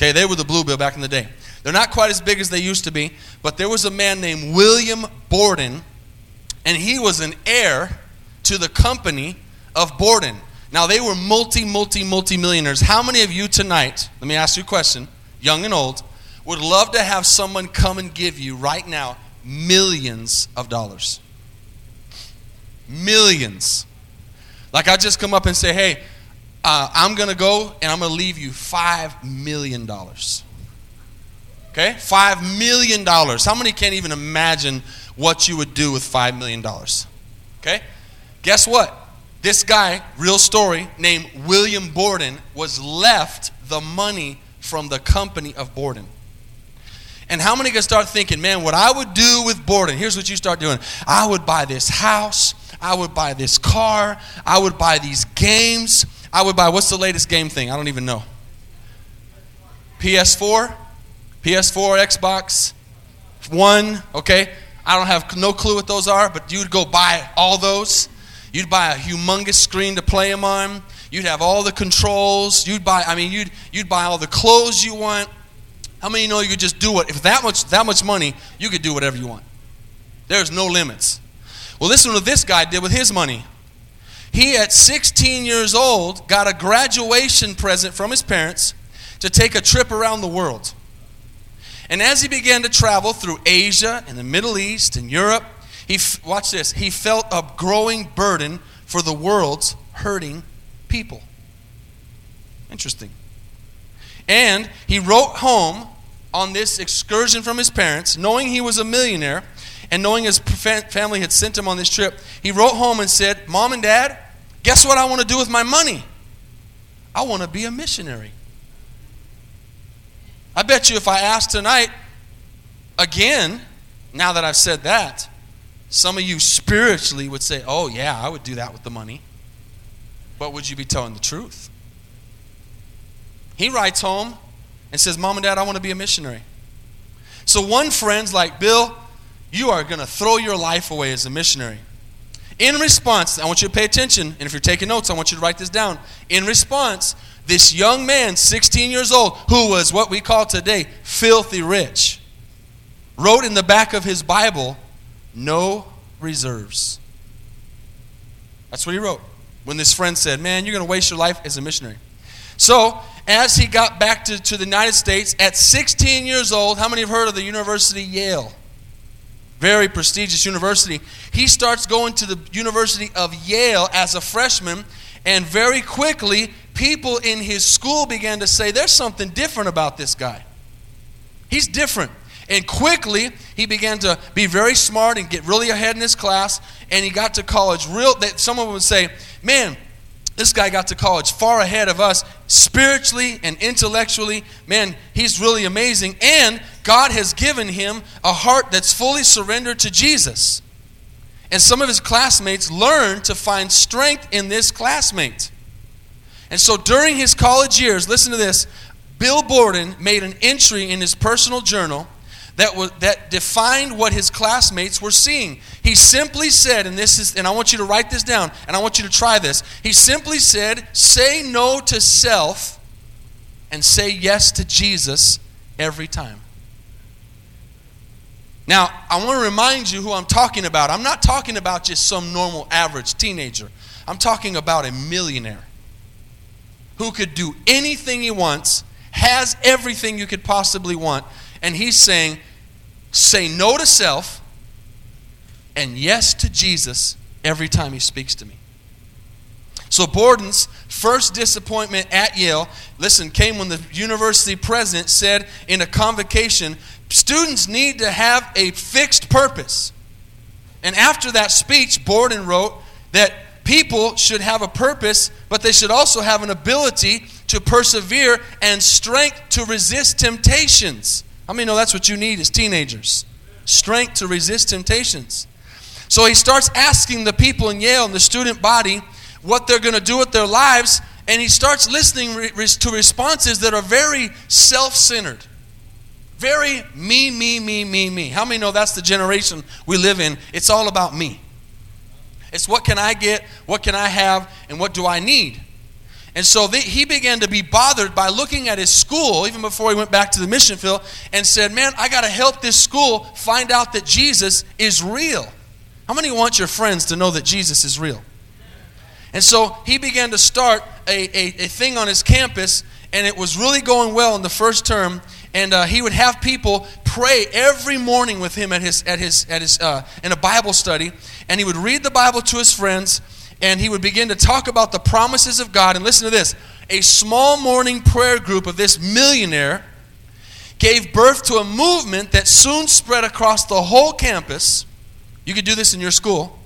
Okay, 0.00 0.12
they 0.12 0.24
were 0.24 0.34
the 0.34 0.46
Blue 0.46 0.64
Bell 0.64 0.78
back 0.78 0.94
in 0.94 1.02
the 1.02 1.08
day. 1.08 1.28
They're 1.62 1.74
not 1.74 1.90
quite 1.90 2.10
as 2.10 2.22
big 2.22 2.40
as 2.40 2.48
they 2.48 2.60
used 2.60 2.84
to 2.84 2.90
be, 2.90 3.12
but 3.42 3.58
there 3.58 3.68
was 3.68 3.84
a 3.84 3.90
man 3.90 4.22
named 4.22 4.56
William 4.56 5.04
Borden, 5.28 5.82
and 6.64 6.74
he 6.74 6.98
was 6.98 7.20
an 7.20 7.34
heir 7.44 7.98
to 8.44 8.56
the 8.56 8.70
company 8.70 9.36
of 9.76 9.98
Borden. 9.98 10.36
Now, 10.72 10.86
they 10.86 11.00
were 11.00 11.14
multi, 11.14 11.66
multi, 11.66 12.02
multi 12.02 12.38
millionaires. 12.38 12.80
How 12.80 13.02
many 13.02 13.20
of 13.24 13.30
you 13.30 13.46
tonight, 13.46 14.08
let 14.22 14.26
me 14.26 14.36
ask 14.36 14.56
you 14.56 14.62
a 14.62 14.66
question, 14.66 15.06
young 15.38 15.66
and 15.66 15.74
old, 15.74 16.02
would 16.46 16.60
love 16.60 16.92
to 16.92 17.02
have 17.02 17.26
someone 17.26 17.68
come 17.68 17.98
and 17.98 18.14
give 18.14 18.38
you 18.38 18.56
right 18.56 18.88
now 18.88 19.18
millions 19.44 20.48
of 20.56 20.70
dollars. 20.70 21.20
Millions. 22.88 23.84
Like 24.72 24.88
I 24.88 24.96
just 24.96 25.18
come 25.20 25.34
up 25.34 25.44
and 25.44 25.54
say, 25.54 25.74
hey, 25.74 26.02
uh, 26.64 26.90
I'm 26.94 27.14
going 27.14 27.28
to 27.28 27.36
go 27.36 27.72
and 27.80 27.90
I'm 27.90 28.00
going 28.00 28.10
to 28.10 28.16
leave 28.16 28.38
you 28.38 28.50
$5 28.50 29.24
million. 29.24 29.90
Okay? 31.70 31.94
$5 31.96 32.58
million. 32.58 33.06
How 33.06 33.54
many 33.54 33.72
can't 33.72 33.94
even 33.94 34.12
imagine 34.12 34.82
what 35.16 35.48
you 35.48 35.56
would 35.56 35.74
do 35.74 35.92
with 35.92 36.02
$5 36.02 36.38
million? 36.38 36.64
Okay? 37.60 37.82
Guess 38.42 38.66
what? 38.66 38.96
This 39.42 39.64
guy, 39.64 40.02
real 40.18 40.38
story, 40.38 40.88
named 40.98 41.30
William 41.46 41.88
Borden, 41.92 42.38
was 42.54 42.78
left 42.80 43.52
the 43.68 43.80
money 43.80 44.38
from 44.60 44.88
the 44.88 44.98
company 44.98 45.54
of 45.54 45.74
Borden. 45.74 46.06
And 47.30 47.40
how 47.40 47.54
many 47.54 47.70
can 47.70 47.80
start 47.80 48.08
thinking, 48.08 48.40
man, 48.40 48.64
what 48.64 48.74
I 48.74 48.90
would 48.90 49.14
do 49.14 49.44
with 49.46 49.64
Borden? 49.64 49.96
Here's 49.96 50.16
what 50.16 50.28
you 50.28 50.36
start 50.36 50.58
doing 50.60 50.78
I 51.06 51.26
would 51.26 51.46
buy 51.46 51.64
this 51.64 51.88
house, 51.88 52.54
I 52.82 52.94
would 52.94 53.14
buy 53.14 53.34
this 53.34 53.56
car, 53.56 54.18
I 54.44 54.58
would 54.58 54.76
buy 54.76 54.98
these 54.98 55.24
games, 55.24 56.04
I 56.32 56.42
would 56.42 56.56
buy, 56.56 56.68
what's 56.68 56.88
the 56.88 56.96
latest 56.96 57.28
game 57.28 57.48
thing? 57.48 57.70
I 57.70 57.76
don't 57.76 57.88
even 57.88 58.04
know. 58.04 58.22
PS4? 59.98 60.74
PS4, 61.42 62.06
Xbox 62.06 62.72
One, 63.50 64.02
okay? 64.14 64.52
I 64.84 64.96
don't 64.96 65.06
have 65.06 65.36
no 65.36 65.52
clue 65.52 65.74
what 65.74 65.86
those 65.86 66.08
are, 66.08 66.30
but 66.30 66.52
you'd 66.52 66.70
go 66.70 66.84
buy 66.84 67.28
all 67.36 67.58
those. 67.58 68.08
You'd 68.52 68.70
buy 68.70 68.92
a 68.92 68.96
humongous 68.96 69.54
screen 69.54 69.96
to 69.96 70.02
play 70.02 70.30
them 70.30 70.44
on. 70.44 70.82
You'd 71.10 71.24
have 71.24 71.42
all 71.42 71.62
the 71.62 71.72
controls. 71.72 72.66
You'd 72.66 72.84
buy, 72.84 73.04
I 73.06 73.14
mean, 73.14 73.32
you'd, 73.32 73.50
you'd 73.72 73.88
buy 73.88 74.04
all 74.04 74.18
the 74.18 74.26
clothes 74.26 74.84
you 74.84 74.94
want. 74.94 75.28
How 76.00 76.08
many 76.08 76.26
know 76.26 76.40
you 76.40 76.48
could 76.48 76.60
just 76.60 76.78
do 76.78 77.00
it? 77.00 77.10
If 77.10 77.22
that 77.22 77.42
much, 77.42 77.64
that 77.66 77.84
much 77.84 78.04
money, 78.04 78.34
you 78.58 78.68
could 78.68 78.82
do 78.82 78.94
whatever 78.94 79.16
you 79.16 79.26
want. 79.26 79.44
There's 80.28 80.50
no 80.50 80.66
limits. 80.66 81.20
Well, 81.80 81.90
listen 81.90 82.10
to 82.10 82.16
what 82.16 82.24
this 82.24 82.44
guy 82.44 82.64
did 82.64 82.82
with 82.82 82.92
his 82.92 83.12
money. 83.12 83.44
He, 84.32 84.56
at 84.56 84.72
16 84.72 85.44
years 85.44 85.74
old, 85.74 86.26
got 86.28 86.48
a 86.48 86.56
graduation 86.56 87.54
present 87.54 87.94
from 87.94 88.10
his 88.10 88.22
parents 88.22 88.74
to 89.18 89.28
take 89.28 89.54
a 89.54 89.60
trip 89.60 89.90
around 89.90 90.20
the 90.20 90.28
world. 90.28 90.72
And 91.88 92.00
as 92.00 92.22
he 92.22 92.28
began 92.28 92.62
to 92.62 92.68
travel 92.68 93.12
through 93.12 93.38
Asia 93.44 94.04
and 94.06 94.16
the 94.16 94.22
Middle 94.22 94.56
East 94.56 94.96
and 94.96 95.10
Europe, 95.10 95.44
he, 95.88 95.98
watch 96.24 96.52
this, 96.52 96.72
he 96.72 96.88
felt 96.88 97.26
a 97.32 97.44
growing 97.56 98.08
burden 98.14 98.60
for 98.86 99.02
the 99.02 99.12
world's 99.12 99.74
hurting 99.92 100.44
people. 100.88 101.22
Interesting. 102.70 103.10
And 104.28 104.70
he 104.86 105.00
wrote 105.00 105.36
home 105.36 105.88
on 106.32 106.52
this 106.52 106.78
excursion 106.78 107.42
from 107.42 107.58
his 107.58 107.70
parents, 107.70 108.16
knowing 108.16 108.48
he 108.48 108.60
was 108.60 108.78
a 108.78 108.84
millionaire 108.84 109.42
and 109.90 110.02
knowing 110.02 110.24
his 110.24 110.38
family 110.38 111.20
had 111.20 111.32
sent 111.32 111.58
him 111.58 111.66
on 111.66 111.76
this 111.76 111.88
trip. 111.88 112.18
He 112.42 112.52
wrote 112.52 112.74
home 112.74 113.00
and 113.00 113.10
said, 113.10 113.48
Mom 113.48 113.72
and 113.72 113.82
Dad, 113.82 114.16
guess 114.62 114.86
what 114.86 114.98
I 114.98 115.06
want 115.06 115.20
to 115.20 115.26
do 115.26 115.38
with 115.38 115.50
my 115.50 115.62
money? 115.62 116.04
I 117.14 117.22
want 117.22 117.42
to 117.42 117.48
be 117.48 117.64
a 117.64 117.70
missionary. 117.70 118.30
I 120.54 120.62
bet 120.62 120.90
you 120.90 120.96
if 120.96 121.08
I 121.08 121.20
asked 121.20 121.50
tonight, 121.50 121.90
again, 122.98 123.60
now 124.12 124.32
that 124.32 124.44
I've 124.44 124.56
said 124.56 124.82
that, 124.82 125.28
some 125.88 126.16
of 126.16 126.22
you 126.22 126.38
spiritually 126.38 127.28
would 127.28 127.42
say, 127.42 127.64
Oh, 127.66 127.88
yeah, 127.88 128.18
I 128.18 128.28
would 128.28 128.44
do 128.44 128.56
that 128.56 128.72
with 128.72 128.84
the 128.84 128.90
money. 128.90 129.22
But 130.38 130.52
would 130.52 130.68
you 130.68 130.76
be 130.76 130.84
telling 130.84 131.14
the 131.14 131.20
truth? 131.20 131.68
He 133.56 133.68
writes 133.68 134.00
home 134.00 134.34
and 134.92 135.00
says, 135.00 135.18
Mom 135.18 135.36
and 135.36 135.44
Dad, 135.44 135.58
I 135.58 135.64
want 135.64 135.76
to 135.76 135.82
be 135.82 135.90
a 135.90 135.94
missionary. 135.94 136.42
So 137.44 137.66
one 137.66 137.90
friend's 137.90 138.32
like, 138.32 138.60
Bill, 138.60 138.96
you 139.52 139.70
are 139.70 139.82
going 139.82 139.98
to 140.00 140.06
throw 140.06 140.36
your 140.36 140.56
life 140.56 140.90
away 140.90 141.12
as 141.12 141.26
a 141.26 141.30
missionary. 141.30 141.78
In 142.58 142.76
response, 142.76 143.38
I 143.38 143.46
want 143.46 143.62
you 143.62 143.68
to 143.68 143.74
pay 143.74 143.84
attention, 143.84 144.28
and 144.38 144.42
if 144.42 144.52
you're 144.52 144.60
taking 144.60 144.88
notes, 144.88 145.08
I 145.08 145.14
want 145.14 145.30
you 145.30 145.38
to 145.38 145.42
write 145.42 145.58
this 145.58 145.70
down. 145.70 145.98
In 146.28 146.44
response, 146.44 147.16
this 147.46 147.74
young 147.74 148.04
man, 148.04 148.36
16 148.36 148.90
years 148.90 149.10
old, 149.12 149.36
who 149.48 149.70
was 149.70 149.92
what 149.92 150.10
we 150.10 150.20
call 150.20 150.44
today 150.44 150.86
filthy 151.02 151.62
rich, 151.62 152.20
wrote 153.16 153.44
in 153.44 153.54
the 153.54 153.62
back 153.62 153.94
of 153.94 154.04
his 154.04 154.22
Bible, 154.22 154.76
No 155.34 155.86
reserves. 156.20 157.00
That's 158.70 158.86
what 158.86 158.92
he 158.92 158.98
wrote 158.98 159.20
when 159.64 159.76
this 159.76 159.92
friend 159.92 160.16
said, 160.16 160.38
Man, 160.38 160.64
you're 160.64 160.74
going 160.74 160.84
to 160.84 160.90
waste 160.90 161.10
your 161.10 161.18
life 161.18 161.40
as 161.44 161.56
a 161.56 161.62
missionary. 161.62 161.96
So, 162.56 162.98
as 163.26 163.56
he 163.56 163.66
got 163.66 163.98
back 163.98 164.26
to, 164.26 164.38
to 164.38 164.56
the 164.56 164.64
United 164.64 164.94
States 164.94 165.34
at 165.38 165.56
16 165.56 166.26
years 166.26 166.52
old, 166.52 166.78
how 166.78 166.88
many 166.88 167.00
have 167.00 167.08
heard 167.08 167.26
of 167.26 167.34
the 167.34 167.42
University 167.42 168.02
of 168.02 168.08
Yale? 168.08 168.52
Very 169.60 169.88
prestigious 169.88 170.46
university. 170.46 171.00
He 171.32 171.46
starts 171.46 171.86
going 171.86 172.14
to 172.14 172.26
the 172.26 172.38
University 172.52 173.10
of 173.14 173.34
Yale 173.46 173.88
as 173.92 174.14
a 174.14 174.20
freshman, 174.20 174.84
and 175.26 175.44
very 175.44 175.82
quickly, 175.82 176.50
people 176.72 177.18
in 177.18 177.38
his 177.40 177.64
school 177.64 178.06
began 178.06 178.40
to 178.40 178.46
say, 178.46 178.70
There's 178.70 178.90
something 178.90 179.28
different 179.28 179.68
about 179.68 179.98
this 179.98 180.14
guy. 180.14 180.44
He's 181.50 181.68
different. 181.68 182.10
And 182.48 182.66
quickly, 182.66 183.30
he 183.54 183.66
began 183.66 183.98
to 184.00 184.18
be 184.34 184.46
very 184.46 184.74
smart 184.74 185.18
and 185.18 185.28
get 185.28 185.46
really 185.46 185.68
ahead 185.68 185.94
in 185.94 186.02
his 186.02 186.16
class. 186.16 186.60
And 186.90 187.04
he 187.04 187.10
got 187.10 187.34
to 187.34 187.42
college 187.42 187.86
real. 187.86 188.14
That 188.14 188.40
someone 188.40 188.72
would 188.72 188.82
say, 188.82 189.10
"Man, 189.42 189.76
this 190.36 190.54
guy 190.54 190.70
got 190.70 190.86
to 190.86 190.94
college 190.94 191.32
far 191.32 191.60
ahead 191.60 191.88
of 191.88 192.00
us 192.00 192.24
spiritually 192.46 193.38
and 193.42 193.58
intellectually. 193.58 194.42
Man, 194.66 194.96
he's 195.12 195.38
really 195.38 195.66
amazing. 195.66 196.16
And 196.22 196.62
God 196.90 197.12
has 197.12 197.34
given 197.34 197.68
him 197.68 198.02
a 198.24 198.32
heart 198.32 198.72
that's 198.72 198.92
fully 198.92 199.22
surrendered 199.22 199.78
to 199.78 199.90
Jesus." 199.92 200.60
And 201.52 201.62
some 201.62 201.80
of 201.80 201.86
his 201.86 202.00
classmates 202.00 202.68
learned 202.68 203.24
to 203.26 203.36
find 203.36 203.70
strength 203.70 204.26
in 204.32 204.48
this 204.48 204.72
classmate. 204.72 205.52
And 206.50 206.60
so 206.60 206.76
during 206.76 207.16
his 207.16 207.32
college 207.32 207.80
years, 207.80 208.08
listen 208.08 208.32
to 208.32 208.36
this 208.36 208.66
Bill 209.20 209.42
Borden 209.42 209.94
made 210.00 210.24
an 210.24 210.34
entry 210.42 210.90
in 210.90 211.00
his 211.00 211.14
personal 211.14 211.60
journal 211.60 212.08
that, 212.56 212.74
was, 212.74 212.90
that 212.98 213.30
defined 213.30 213.96
what 213.96 214.12
his 214.12 214.30
classmates 214.30 215.00
were 215.00 215.12
seeing. 215.12 215.60
He 215.84 215.94
simply 215.94 216.50
said, 216.50 216.88
and 216.88 216.98
this 216.98 217.20
is, 217.20 217.36
and 217.36 217.46
I 217.46 217.52
want 217.52 217.70
you 217.70 217.78
to 217.78 217.84
write 217.84 218.10
this 218.10 218.24
down, 218.24 218.50
and 218.66 218.76
I 218.76 218.80
want 218.80 218.98
you 218.98 219.04
to 219.04 219.10
try 219.10 219.38
this. 219.38 219.62
He 219.84 219.92
simply 219.92 220.38
said, 220.38 220.88
say 220.92 221.44
no 221.46 221.78
to 221.86 222.00
self 222.00 222.80
and 223.70 223.84
say 223.84 224.10
yes 224.10 224.50
to 224.52 224.64
Jesus 224.64 225.38
every 225.78 226.08
time. 226.08 226.40
Now, 228.70 228.88
I 229.10 229.16
want 229.24 229.36
to 229.36 229.44
remind 229.44 229.90
you 229.90 230.00
who 230.00 230.12
I'm 230.12 230.26
talking 230.26 230.64
about. 230.64 230.90
I'm 230.90 231.02
not 231.02 231.22
talking 231.22 231.56
about 231.56 231.82
just 231.82 232.06
some 232.06 232.32
normal 232.32 232.68
average 232.70 233.14
teenager. 233.14 233.68
I'm 234.06 234.16
talking 234.16 234.54
about 234.54 234.86
a 234.86 234.92
millionaire 234.92 235.64
who 236.98 237.10
could 237.10 237.34
do 237.34 237.56
anything 237.66 238.22
he 238.22 238.30
wants, 238.30 238.84
has 239.10 239.56
everything 239.64 240.20
you 240.20 240.26
could 240.28 240.44
possibly 240.44 240.94
want, 240.94 241.24
and 241.60 241.74
he's 241.74 241.98
saying, 241.98 242.38
say 243.10 243.48
no 243.48 243.76
to 243.76 243.84
self 243.84 244.40
and 245.74 245.98
yes 245.98 246.32
to 246.34 246.48
Jesus 246.48 247.16
every 247.42 247.66
time 247.66 247.92
he 247.92 247.98
speaks 247.98 248.36
to 248.36 248.46
me. 248.46 248.54
So 249.88 250.06
Borden's 250.06 250.66
first 250.86 251.34
disappointment 251.34 252.06
at 252.12 252.38
Yale, 252.38 252.68
listen, 253.00 253.30
came 253.30 253.58
when 253.58 253.68
the 253.68 253.80
university 253.90 254.54
president 254.54 255.10
said 255.10 255.48
in 255.66 255.80
a 255.80 255.86
convocation, 255.86 256.76
students 257.10 257.68
need 257.68 257.98
to 257.98 258.10
have 258.10 258.50
a 258.56 258.70
fixed 258.70 259.28
purpose. 259.28 259.92
And 260.82 260.96
after 260.96 261.30
that 261.32 261.50
speech, 261.50 262.04
Borden 262.04 262.46
wrote 262.46 262.74
that 263.12 263.32
people 263.64 264.16
should 264.16 264.40
have 264.40 264.62
a 264.62 264.68
purpose, 264.68 265.30
but 265.48 265.62
they 265.62 265.72
should 265.72 265.90
also 265.90 266.20
have 266.20 266.42
an 266.42 266.50
ability 266.50 267.24
to 267.48 267.60
persevere 267.60 268.38
and 268.62 268.82
strength 268.82 269.42
to 269.50 269.64
resist 269.64 270.18
temptations. 270.18 271.24
How 271.46 271.52
many 271.52 271.66
know 271.66 271.76
that's 271.76 271.92
what 271.92 272.08
you 272.08 272.16
need 272.16 272.40
as 272.40 272.48
teenagers? 272.48 273.26
Strength 273.64 274.14
to 274.14 274.26
resist 274.26 274.70
temptations. 274.70 275.46
So 276.08 276.26
he 276.26 276.34
starts 276.34 276.70
asking 276.74 277.24
the 277.24 277.32
people 277.32 277.70
in 277.70 277.80
Yale 277.80 278.04
and 278.04 278.14
the 278.14 278.20
student 278.20 278.62
body 278.62 279.00
what 279.42 279.66
they're 279.66 279.80
going 279.80 279.94
to 279.94 280.00
do 280.00 280.18
with 280.18 280.32
their 280.32 280.46
lives, 280.46 281.00
and 281.28 281.40
he 281.40 281.48
starts 281.48 281.90
listening 281.90 282.34
to 282.34 282.90
responses 282.90 283.60
that 283.60 283.74
are 283.74 283.82
very 283.82 284.30
self 284.48 284.94
centered. 284.94 285.46
Very 286.40 286.82
me, 286.94 287.30
me, 287.30 287.60
me, 287.60 287.84
me, 287.84 288.08
me. 288.08 288.30
How 288.30 288.46
many 288.46 288.58
know 288.58 288.72
that's 288.72 288.94
the 288.94 289.02
generation 289.02 289.62
we 289.84 289.98
live 289.98 290.20
in? 290.20 290.38
It's 290.54 290.70
all 290.70 290.88
about 290.88 291.14
me. 291.14 291.38
It's 292.50 292.66
what 292.66 292.82
can 292.82 292.98
I 292.98 293.12
get, 293.12 293.42
what 293.66 293.82
can 293.82 293.94
I 293.94 294.08
have, 294.08 294.50
and 294.70 294.80
what 294.80 294.94
do 294.94 295.06
I 295.06 295.20
need? 295.20 295.60
And 296.34 296.46
so 296.46 296.66
the, 296.66 296.78
he 296.78 297.04
began 297.04 297.40
to 297.40 297.48
be 297.48 297.60
bothered 297.60 298.14
by 298.14 298.30
looking 298.30 298.70
at 298.70 298.78
his 298.78 298.88
school, 298.88 299.46
even 299.46 299.60
before 299.60 299.90
he 299.90 299.96
went 299.96 300.10
back 300.10 300.30
to 300.30 300.40
the 300.40 300.46
mission 300.46 300.78
field, 300.78 301.02
and 301.34 301.46
said, 301.46 301.72
Man, 301.72 301.92
I 301.98 302.08
got 302.08 302.22
to 302.22 302.30
help 302.30 302.62
this 302.62 302.80
school 302.80 303.24
find 303.36 303.70
out 303.70 303.92
that 303.92 304.06
Jesus 304.06 304.64
is 304.78 305.02
real. 305.02 305.46
How 306.08 306.14
many 306.14 306.30
want 306.30 306.58
your 306.58 306.68
friends 306.68 307.04
to 307.06 307.16
know 307.16 307.30
that 307.32 307.44
Jesus 307.44 307.84
is 307.84 308.00
real? 308.00 308.22
And 309.34 309.44
so 309.44 309.76
he 309.84 309.98
began 309.98 310.30
to 310.30 310.38
start 310.38 310.82
a, 311.06 311.24
a, 311.36 311.46
a 311.64 311.68
thing 311.68 311.98
on 311.98 312.08
his 312.08 312.22
campus, 312.22 312.82
and 313.12 313.26
it 313.26 313.36
was 313.36 313.58
really 313.58 313.82
going 313.82 314.14
well 314.14 314.36
in 314.36 314.42
the 314.42 314.48
first 314.48 314.86
term. 314.86 315.20
And 315.52 315.74
uh, 315.74 315.84
he 315.84 316.00
would 316.00 316.12
have 316.12 316.40
people 316.40 316.86
pray 317.04 317.46
every 317.52 317.98
morning 317.98 318.38
with 318.40 318.54
him 318.54 318.72
at 318.72 318.82
his, 318.82 319.02
at 319.04 319.18
his, 319.18 319.46
at 319.50 319.62
his, 319.62 319.80
uh, 319.80 320.06
in 320.22 320.30
a 320.30 320.36
Bible 320.36 320.72
study, 320.72 321.10
and 321.48 321.58
he 321.58 321.64
would 321.64 321.76
read 321.76 322.04
the 322.04 322.10
Bible 322.10 322.40
to 322.42 322.56
his 322.56 322.72
friends 322.72 323.20
and 323.62 323.80
he 323.80 323.88
would 323.88 324.00
begin 324.00 324.28
to 324.28 324.34
talk 324.34 324.68
about 324.68 324.92
the 324.92 324.98
promises 324.98 325.60
of 325.60 325.72
God. 325.72 325.96
And 325.96 326.04
listen 326.04 326.24
to 326.24 326.30
this 326.30 326.54
a 326.88 327.00
small 327.00 327.56
morning 327.60 328.00
prayer 328.00 328.38
group 328.38 328.66
of 328.66 328.76
this 328.76 328.98
millionaire 328.98 329.84
gave 330.78 331.12
birth 331.12 331.42
to 331.44 331.54
a 331.56 331.64
movement 331.64 332.32
that 332.32 332.48
soon 332.48 332.88
spread 332.88 333.22
across 333.22 333.66
the 333.66 333.80
whole 333.82 334.12
campus. 334.12 334.86
You 335.44 335.54
could 335.54 335.64
do 335.64 335.74
this 335.74 335.94
in 335.94 336.00
your 336.00 336.10
school. 336.10 336.58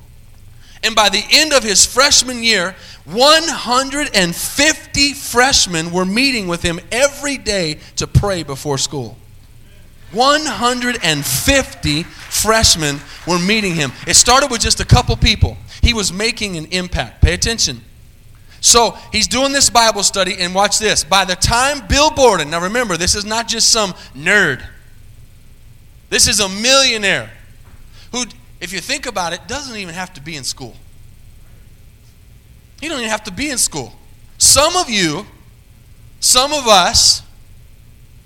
And 0.85 0.95
by 0.95 1.09
the 1.09 1.25
end 1.31 1.53
of 1.53 1.65
his 1.65 1.87
freshman 1.87 2.45
year, 2.45 2.77
150 3.07 5.13
freshmen 5.15 5.91
were 5.91 6.05
meeting 6.05 6.47
with 6.47 6.63
him 6.63 6.79
every 6.93 7.39
day 7.39 7.79
to 7.97 8.07
pray 8.07 8.43
before 8.43 8.79
school. 8.79 9.17
150 10.13 12.03
freshmen 12.03 13.01
were 13.27 13.39
meeting 13.39 13.75
him. 13.75 13.93
It 14.07 14.15
started 14.15 14.51
with 14.51 14.61
just 14.61 14.81
a 14.81 14.85
couple 14.85 15.17
people. 15.17 15.57
He 15.83 15.95
was 15.95 16.13
making 16.13 16.57
an 16.57 16.67
impact. 16.67 17.23
Pay 17.23 17.35
attention. 17.35 17.81
So 18.61 18.97
he's 19.13 19.27
doing 19.27 19.53
this 19.53 19.69
Bible 19.69 20.03
study, 20.03 20.37
and 20.39 20.55
watch 20.55 20.79
this. 20.79 21.05
By 21.05 21.27
the 21.27 21.37
time 21.37 21.87
Bill 21.87 22.11
Borden, 22.11 22.51
now 22.51 22.63
remember, 22.63 22.97
this 22.97 23.15
is 23.15 23.25
not 23.25 23.49
just 23.49 23.71
some 23.71 23.93
nerd, 24.17 24.63
this 26.09 26.29
is 26.29 26.41
a 26.41 26.49
millionaire 26.49 27.31
if 28.65 28.73
you 28.73 28.81
think 28.81 29.05
about 29.05 29.35
it, 29.35 29.47
doesn't 29.47 29.77
even 29.77 29.93
have 29.93 30.15
to 30.15 30.23
be 30.23 30.37
in 30.37 30.43
school. 30.43 30.75
He 32.81 32.89
don't 32.89 32.99
even 32.99 33.11
have 33.11 33.25
to 33.25 33.33
be 33.33 33.51
in 33.51 33.59
school. 33.59 33.93
Some 34.39 34.75
of 34.75 34.89
you, 34.89 35.27
some 36.19 36.51
of 36.55 36.67
us, 36.67 37.23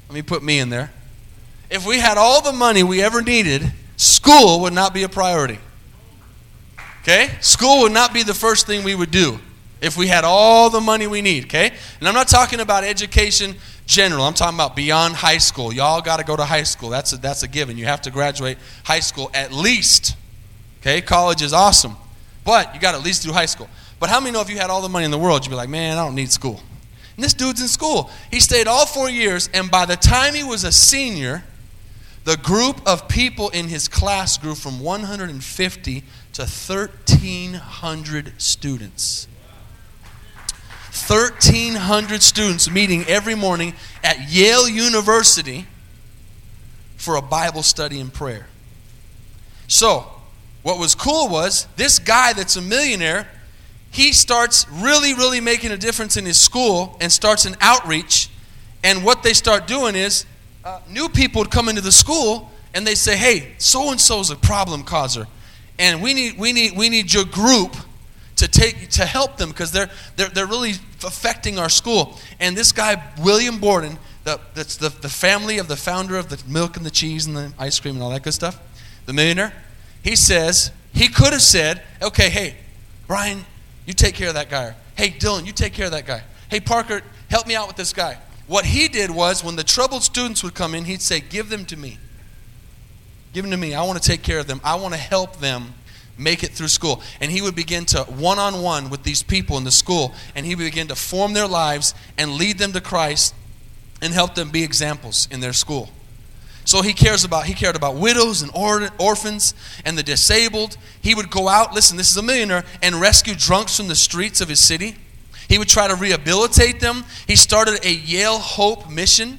let 0.09 0.15
me 0.15 0.23
put 0.23 0.45
me 0.45 0.61
in 0.61 0.71
there. 0.71 0.93
If 1.71 1.85
we 1.85 1.99
had 1.99 2.17
all 2.17 2.41
the 2.41 2.53
money 2.53 2.85
we 2.85 3.03
ever 3.03 3.21
needed, 3.21 3.73
school 3.97 4.61
would 4.61 4.73
not 4.73 4.95
be 4.95 5.03
a 5.03 5.09
priority. 5.09 5.59
Okay? 7.03 7.31
School 7.41 7.81
would 7.81 7.93
not 7.93 8.15
be 8.15 8.23
the 8.23 8.33
first 8.33 8.65
thing 8.67 8.85
we 8.85 8.95
would 8.95 9.11
do 9.11 9.41
if 9.81 9.97
we 9.97 10.07
had 10.07 10.23
all 10.23 10.71
the 10.71 10.81
money 10.81 11.09
we 11.09 11.21
need, 11.21 11.45
okay? 11.45 11.73
And 11.99 12.09
I'm 12.09 12.15
not 12.15 12.27
talking 12.27 12.61
about 12.61 12.85
education 12.85 13.55
general. 13.87 14.25
I'm 14.25 14.35
talking 14.35 14.57
about 14.57 14.75
beyond 14.75 15.15
high 15.15 15.39
school. 15.39 15.73
Y'all 15.73 16.01
got 16.01 16.19
to 16.19 16.25
go 16.25 16.37
to 16.37 16.45
high 16.45 16.65
school. 16.65 16.91
That's 16.91 17.13
a, 17.13 17.17
that's 17.17 17.43
a 17.43 17.49
given. 17.49 17.79
You 17.79 17.87
have 17.87 18.03
to 18.03 18.11
graduate 18.11 18.59
high 18.85 19.01
school 19.01 19.31
at 19.35 19.53
least. 19.53 20.17
Okay? 20.81 21.01
College 21.01 21.43
is 21.43 21.53
awesome. 21.53 21.97
But 22.45 22.75
you 22.75 22.81
got 22.81 22.93
to 22.93 22.99
at 22.99 23.05
least 23.05 23.23
do 23.23 23.33
high 23.33 23.47
school. 23.47 23.69
But 24.01 24.11
how 24.11 24.21
many 24.21 24.33
know 24.33 24.41
if 24.41 24.49
you 24.49 24.59
had 24.59 24.71
all 24.71 24.81
the 24.81 24.89
money 24.89 25.05
in 25.05 25.11
the 25.11 25.19
world, 25.19 25.45
you'd 25.45 25.51
be 25.51 25.57
like, 25.57 25.69
man, 25.69 25.99
I 25.99 26.05
don't 26.05 26.15
need 26.15 26.31
school. 26.31 26.61
And 27.17 27.25
this 27.25 27.35
dude's 27.35 27.61
in 27.61 27.69
school. 27.69 28.11
He 28.31 28.41
stayed 28.41 28.69
all 28.69 28.87
four 28.87 29.11
years, 29.11 29.51
and 29.53 29.71
by 29.71 29.87
the 29.87 29.97
time 29.97 30.35
he 30.35 30.45
was 30.45 30.63
a 30.63 30.71
senior, 30.71 31.43
the 32.25 32.37
group 32.37 32.81
of 32.87 33.09
people 33.09 33.49
in 33.49 33.69
his 33.69 33.89
class 33.89 34.39
grew 34.39 34.55
from 34.55 34.81
150 34.81 36.05
to 36.35 36.43
1,300 36.43 38.33
students. 38.41 39.27
1,300 41.09 42.23
students 42.23 42.71
meeting 42.71 43.05
every 43.07 43.35
morning 43.35 43.75
at 44.05 44.31
Yale 44.31 44.69
University 44.69 45.67
for 46.97 47.17
a 47.17 47.23
Bible 47.23 47.63
study 47.63 47.99
and 47.99 48.13
prayer. 48.13 48.47
So, 49.67 50.18
what 50.69 50.79
was 50.79 50.95
cool 50.95 51.31
was 51.31 51.67
this 51.77 51.99
guy 51.99 52.35
that's 52.35 52.57
a 52.57 52.61
millionaire, 52.61 53.27
he 53.91 54.13
starts 54.13 54.69
really, 54.71 55.15
really 55.15 55.41
making 55.41 55.71
a 55.71 55.79
difference 55.79 56.19
in 56.19 56.27
his 56.27 56.39
school 56.39 56.95
and 57.01 57.11
starts 57.11 57.47
an 57.47 57.57
outreach. 57.63 58.29
And 58.85 59.03
what 59.03 59.23
they 59.23 59.33
start 59.33 59.67
doing 59.67 59.97
is 59.97 60.27
uh, 60.67 60.81
new 60.91 61.09
people 61.09 61.41
would 61.41 61.51
come 61.51 61.71
into 61.71 61.81
the 61.81 61.91
school 61.91 62.51
and 62.75 62.87
they 62.87 62.95
say, 62.95 63.17
hey, 63.17 63.55
so 63.57 63.91
and 63.91 63.99
so 63.99 64.21
is 64.21 64.29
a 64.29 64.37
problem 64.37 64.83
causer. 64.83 65.27
And 65.79 66.03
we 66.03 66.13
need, 66.13 66.39
we 66.39 66.53
need, 66.53 66.77
we 66.77 66.91
need 66.91 67.15
your 67.15 67.25
group 67.25 67.75
to 68.37 68.47
take 68.47 68.91
to 68.91 69.07
help 69.07 69.39
them 69.39 69.49
because 69.49 69.73
they're, 69.73 69.89
they're, 70.17 70.29
they're 70.29 70.47
really 70.47 70.73
affecting 71.03 71.59
our 71.59 71.71
school. 71.71 72.19
And 72.41 72.55
this 72.55 72.73
guy, 72.73 73.03
William 73.23 73.59
Borden, 73.59 73.99
the, 74.25 74.39
that's 74.53 74.77
the, 74.77 74.91
the 74.91 75.09
family 75.09 75.57
of 75.57 75.67
the 75.67 75.77
founder 75.77 76.17
of 76.17 76.29
the 76.29 76.39
milk 76.47 76.77
and 76.77 76.85
the 76.85 76.91
cheese 76.91 77.25
and 77.25 77.35
the 77.35 77.55
ice 77.59 77.81
cream 77.81 77.95
and 77.95 78.03
all 78.03 78.11
that 78.11 78.23
good 78.23 78.35
stuff, 78.35 78.61
the 79.07 79.15
millionaire, 79.15 79.55
he 80.03 80.17
says, 80.17 80.71
he 80.93 81.09
could 81.09 81.33
have 81.33 81.43
said, 81.43 81.83
okay, 82.03 82.29
hey, 82.31 82.57
Brian, 83.07 83.45
you 83.87 83.93
take 83.93 84.15
care 84.15 84.29
of 84.29 84.35
that 84.35 84.51
guy. 84.51 84.75
Hey, 84.97 85.11
Dylan, 85.11 85.47
you 85.47 85.53
take 85.53 85.73
care 85.73 85.87
of 85.87 85.93
that 85.93 86.07
guy. 86.07 86.23
Hey, 86.51 86.61
Parker, 86.61 87.03
help 87.31 87.47
me 87.47 87.55
out 87.55 87.69
with 87.69 87.77
this 87.77 87.93
guy. 87.93 88.19
What 88.47 88.65
he 88.65 88.89
did 88.89 89.11
was 89.11 89.45
when 89.45 89.57
the 89.57 89.65
troubled 89.65 90.03
students 90.03 90.43
would 90.43 90.55
come 90.55 90.75
in, 90.75 90.85
he'd 90.85 91.03
say, 91.03 91.21
Give 91.21 91.51
them 91.51 91.67
to 91.67 91.77
me. 91.77 91.99
Give 93.33 93.45
them 93.45 93.51
to 93.51 93.57
me. 93.57 93.75
I 93.75 93.83
want 93.83 94.03
to 94.03 94.09
take 94.09 94.23
care 94.23 94.39
of 94.39 94.47
them. 94.47 94.61
I 94.65 94.77
want 94.77 94.95
to 94.95 95.01
help 95.01 95.37
them 95.37 95.75
make 96.17 96.43
it 96.43 96.51
through 96.51 96.69
school. 96.69 97.03
And 97.21 97.31
he 97.31 97.43
would 97.43 97.55
begin 97.55 97.85
to 97.87 98.05
one 98.05 98.39
on 98.39 98.63
one 98.63 98.91
with 98.91 99.03
these 99.03 99.23
people 99.23 99.59
in 99.59 99.65
the 99.65 99.71
school, 99.71 100.15
and 100.35 100.45
he 100.45 100.55
would 100.55 100.65
begin 100.65 100.89
to 100.89 100.97
form 100.97 101.35
their 101.35 101.47
lives 101.47 101.95
and 102.17 102.33
lead 102.33 102.59
them 102.59 102.73
to 102.73 102.81
Christ 102.81 103.35
and 104.01 104.13
help 104.13 104.35
them 104.35 104.51
be 104.51 104.65
examples 104.65 105.29
in 105.31 105.41
their 105.41 105.53
school. 105.53 105.91
So 106.69 106.83
he 106.83 106.93
cares 106.93 107.25
about 107.25 107.47
he 107.47 107.55
cared 107.55 107.77
about 107.77 107.95
widows 107.95 108.43
and 108.43 108.51
or, 108.55 108.91
orphans 108.99 109.55
and 109.87 109.97
the 109.97 110.03
disabled. 110.03 110.77
He 111.01 111.15
would 111.15 111.31
go 111.31 111.49
out, 111.49 111.73
listen, 111.73 111.97
this 111.97 112.11
is 112.11 112.17
a 112.19 112.23
millionaire, 112.23 112.63
and 112.83 112.97
rescue 112.97 113.35
drunks 113.35 113.75
from 113.75 113.89
the 113.89 113.95
streets 113.95 114.43
of 114.43 114.51
his 114.51 114.61
city. 114.61 114.97
He 115.49 115.57
would 115.57 115.69
try 115.69 115.89
to 115.89 115.95
rehabilitate 115.95 116.81
them. 116.81 117.07
He 117.27 117.37
started 117.37 117.83
a 117.87 117.91
Yale 117.91 118.39
Hope 118.39 118.91
mission. 118.91 119.39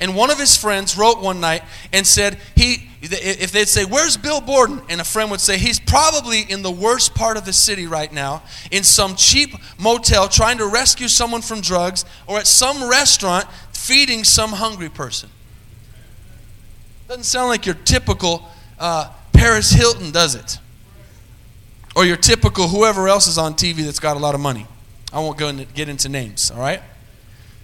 And 0.00 0.14
one 0.14 0.30
of 0.30 0.38
his 0.38 0.54
friends 0.54 0.98
wrote 0.98 1.22
one 1.22 1.40
night 1.40 1.62
and 1.94 2.06
said, 2.06 2.36
he, 2.54 2.90
if 3.00 3.52
they'd 3.52 3.66
say, 3.66 3.86
Where's 3.86 4.18
Bill 4.18 4.42
Borden? 4.42 4.82
And 4.90 5.00
a 5.00 5.04
friend 5.04 5.30
would 5.30 5.40
say, 5.40 5.56
He's 5.56 5.80
probably 5.80 6.42
in 6.42 6.60
the 6.60 6.70
worst 6.70 7.14
part 7.14 7.38
of 7.38 7.46
the 7.46 7.54
city 7.54 7.86
right 7.86 8.12
now, 8.12 8.42
in 8.70 8.84
some 8.84 9.16
cheap 9.16 9.54
motel 9.78 10.28
trying 10.28 10.58
to 10.58 10.66
rescue 10.66 11.08
someone 11.08 11.40
from 11.40 11.62
drugs, 11.62 12.04
or 12.26 12.36
at 12.36 12.46
some 12.46 12.86
restaurant 12.86 13.46
feeding 13.72 14.24
some 14.24 14.50
hungry 14.50 14.90
person. 14.90 15.30
Doesn't 17.10 17.24
sound 17.24 17.48
like 17.48 17.66
your 17.66 17.74
typical 17.74 18.48
uh, 18.78 19.10
Paris 19.32 19.72
Hilton, 19.72 20.12
does 20.12 20.36
it? 20.36 20.58
Or 21.96 22.04
your 22.04 22.16
typical 22.16 22.68
whoever 22.68 23.08
else 23.08 23.26
is 23.26 23.36
on 23.36 23.54
TV 23.54 23.78
that's 23.78 23.98
got 23.98 24.16
a 24.16 24.20
lot 24.20 24.36
of 24.36 24.40
money. 24.40 24.64
I 25.12 25.18
won't 25.18 25.36
go 25.36 25.48
into, 25.48 25.64
get 25.64 25.88
into 25.88 26.08
names, 26.08 26.52
all 26.52 26.60
right? 26.60 26.80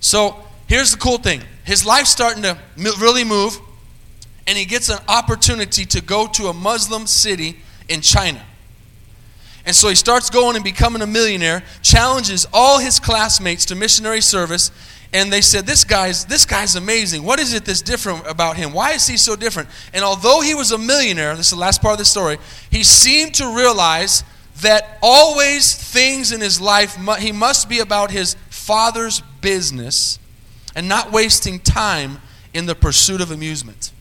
So 0.01 0.35
here's 0.67 0.91
the 0.91 0.99
cool 0.99 1.19
thing 1.19 1.43
his 1.63 1.87
life's 1.87 2.11
starting 2.11 2.43
to 2.43 2.59
really 2.77 3.23
move, 3.23 3.57
and 4.49 4.59
he 4.59 4.65
gets 4.65 4.89
an 4.89 4.99
opportunity 5.07 5.85
to 5.85 6.03
go 6.03 6.27
to 6.27 6.49
a 6.49 6.53
Muslim 6.53 7.07
city 7.07 7.59
in 7.89 8.01
China. 8.01 8.43
And 9.65 9.77
so 9.77 9.89
he 9.89 9.95
starts 9.95 10.29
going 10.29 10.57
and 10.57 10.65
becoming 10.65 11.03
a 11.03 11.07
millionaire, 11.07 11.63
challenges 11.83 12.49
all 12.53 12.81
his 12.81 12.99
classmates 12.99 13.65
to 13.67 13.77
missionary 13.77 14.23
service, 14.23 14.73
and 15.13 15.33
they 15.33 15.41
said 15.41 15.67
this 15.67 15.85
guy's 15.85 16.25
this 16.25 16.45
guy's 16.45 16.77
amazing. 16.77 17.23
What 17.23 17.39
is 17.39 17.55
it 17.55 17.65
that's 17.65 17.83
different 17.83 18.27
about 18.27 18.57
him? 18.57 18.73
Why 18.73 18.93
is 18.93 19.07
he 19.07 19.17
so 19.17 19.37
different? 19.37 19.69
And 19.95 20.05
although 20.05 20.41
he 20.41 20.55
was 20.55 20.73
a 20.73 20.79
millionaire 20.79 21.37
this 21.37 21.47
is 21.47 21.53
the 21.53 21.59
last 21.59 21.81
part 21.81 21.93
of 21.93 21.99
the 21.99 22.05
story 22.05 22.39
he 22.71 22.83
seemed 22.83 23.35
to 23.35 23.57
realize 23.57 24.25
that 24.63 24.99
always 25.03 25.75
things 25.75 26.33
in 26.33 26.41
his 26.41 26.61
life 26.61 26.97
he 27.19 27.33
must 27.33 27.69
be 27.69 27.79
about 27.79 28.11
his 28.11 28.37
father's 28.51 29.21
business 29.41 30.19
and 30.75 30.89
not 30.89 31.13
wasting 31.13 31.61
time 31.61 32.19
in 32.53 32.67
the 32.67 32.75
pursuit 32.75 33.21
of 33.21 33.31
amusement. 33.31 33.93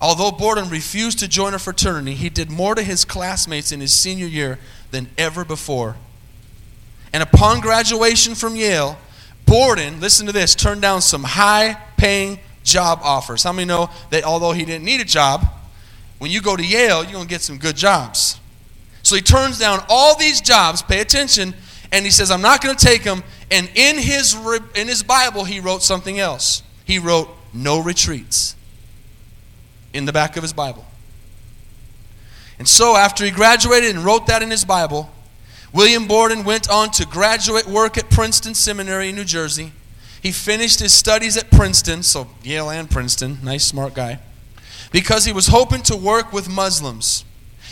Although 0.00 0.32
borden 0.32 0.68
refused 0.68 1.18
to 1.20 1.28
join 1.28 1.54
a 1.54 1.58
fraternity 1.58 2.14
he 2.14 2.28
did 2.28 2.50
more 2.50 2.74
to 2.74 2.82
his 2.82 3.04
classmates 3.04 3.72
in 3.72 3.80
his 3.80 3.92
senior 3.92 4.26
year 4.26 4.58
than 4.90 5.08
ever 5.18 5.44
before. 5.44 5.96
And 7.12 7.22
upon 7.22 7.60
graduation 7.60 8.34
from 8.34 8.56
yale 8.56 8.98
Borden, 9.46 10.00
listen 10.00 10.26
to 10.26 10.32
this, 10.32 10.54
turned 10.54 10.82
down 10.82 11.02
some 11.02 11.22
high 11.22 11.76
paying 11.96 12.38
job 12.62 13.00
offers. 13.02 13.42
How 13.42 13.52
many 13.52 13.66
know 13.66 13.90
that 14.10 14.24
although 14.24 14.52
he 14.52 14.64
didn't 14.64 14.84
need 14.84 15.00
a 15.00 15.04
job, 15.04 15.44
when 16.18 16.30
you 16.30 16.40
go 16.40 16.56
to 16.56 16.64
Yale, 16.64 17.02
you're 17.02 17.12
going 17.12 17.24
to 17.24 17.28
get 17.28 17.42
some 17.42 17.58
good 17.58 17.76
jobs? 17.76 18.40
So 19.02 19.16
he 19.16 19.22
turns 19.22 19.58
down 19.58 19.84
all 19.88 20.16
these 20.16 20.40
jobs, 20.40 20.80
pay 20.80 21.00
attention, 21.00 21.54
and 21.92 22.04
he 22.04 22.10
says, 22.10 22.30
I'm 22.30 22.40
not 22.40 22.62
going 22.62 22.74
to 22.74 22.84
take 22.84 23.04
them. 23.04 23.22
And 23.50 23.70
in 23.74 23.98
his, 23.98 24.34
in 24.74 24.88
his 24.88 25.02
Bible, 25.02 25.44
he 25.44 25.60
wrote 25.60 25.82
something 25.82 26.18
else. 26.18 26.62
He 26.84 26.98
wrote, 26.98 27.28
No 27.52 27.80
retreats 27.80 28.56
in 29.92 30.06
the 30.06 30.12
back 30.12 30.36
of 30.36 30.42
his 30.42 30.52
Bible. 30.52 30.84
And 32.58 32.68
so 32.68 32.96
after 32.96 33.24
he 33.24 33.30
graduated 33.30 33.94
and 33.94 34.04
wrote 34.04 34.26
that 34.26 34.42
in 34.42 34.50
his 34.50 34.64
Bible, 34.64 35.10
William 35.74 36.06
Borden 36.06 36.44
went 36.44 36.70
on 36.70 36.92
to 36.92 37.04
graduate 37.04 37.66
work 37.66 37.98
at 37.98 38.08
Princeton 38.08 38.54
Seminary 38.54 39.08
in 39.08 39.16
New 39.16 39.24
Jersey. 39.24 39.72
He 40.22 40.30
finished 40.30 40.78
his 40.78 40.94
studies 40.94 41.36
at 41.36 41.50
Princeton, 41.50 42.04
so 42.04 42.28
Yale 42.44 42.70
and 42.70 42.88
Princeton, 42.88 43.38
nice, 43.42 43.66
smart 43.66 43.92
guy, 43.92 44.20
because 44.92 45.24
he 45.24 45.32
was 45.32 45.48
hoping 45.48 45.82
to 45.82 45.96
work 45.96 46.32
with 46.32 46.48
Muslims. 46.48 47.24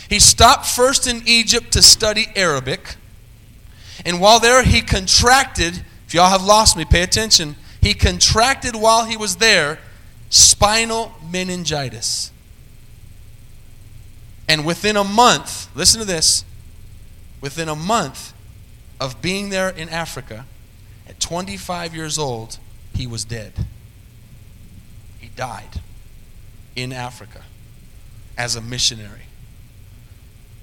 He 0.09 0.19
stopped 0.19 0.65
first 0.65 1.07
in 1.07 1.23
Egypt 1.25 1.71
to 1.71 1.81
study 1.81 2.27
Arabic. 2.35 2.97
And 4.05 4.19
while 4.19 4.41
there, 4.41 4.63
he 4.63 4.81
contracted, 4.81 5.81
if 6.05 6.13
y'all 6.13 6.29
have 6.29 6.43
lost 6.43 6.75
me, 6.75 6.83
pay 6.83 7.03
attention. 7.03 7.55
He 7.81 7.93
contracted 7.93 8.75
while 8.75 9.05
he 9.05 9.15
was 9.15 9.37
there 9.37 9.79
spinal 10.29 11.13
meningitis. 11.31 12.31
And 14.49 14.65
within 14.65 14.97
a 14.97 15.05
month, 15.05 15.73
listen 15.73 16.01
to 16.01 16.05
this, 16.05 16.43
Within 17.43 17.67
a 17.67 17.75
month 17.75 18.33
of 19.01 19.21
being 19.21 19.49
there 19.49 19.67
in 19.67 19.89
Africa, 19.89 20.45
at 21.09 21.19
25 21.19 21.93
years 21.93 22.17
old, 22.17 22.57
he 22.95 23.05
was 23.05 23.25
dead. 23.25 23.51
He 25.19 25.27
died 25.27 25.81
in 26.73 26.93
Africa 26.93 27.41
as 28.37 28.55
a 28.55 28.61
missionary. 28.61 29.23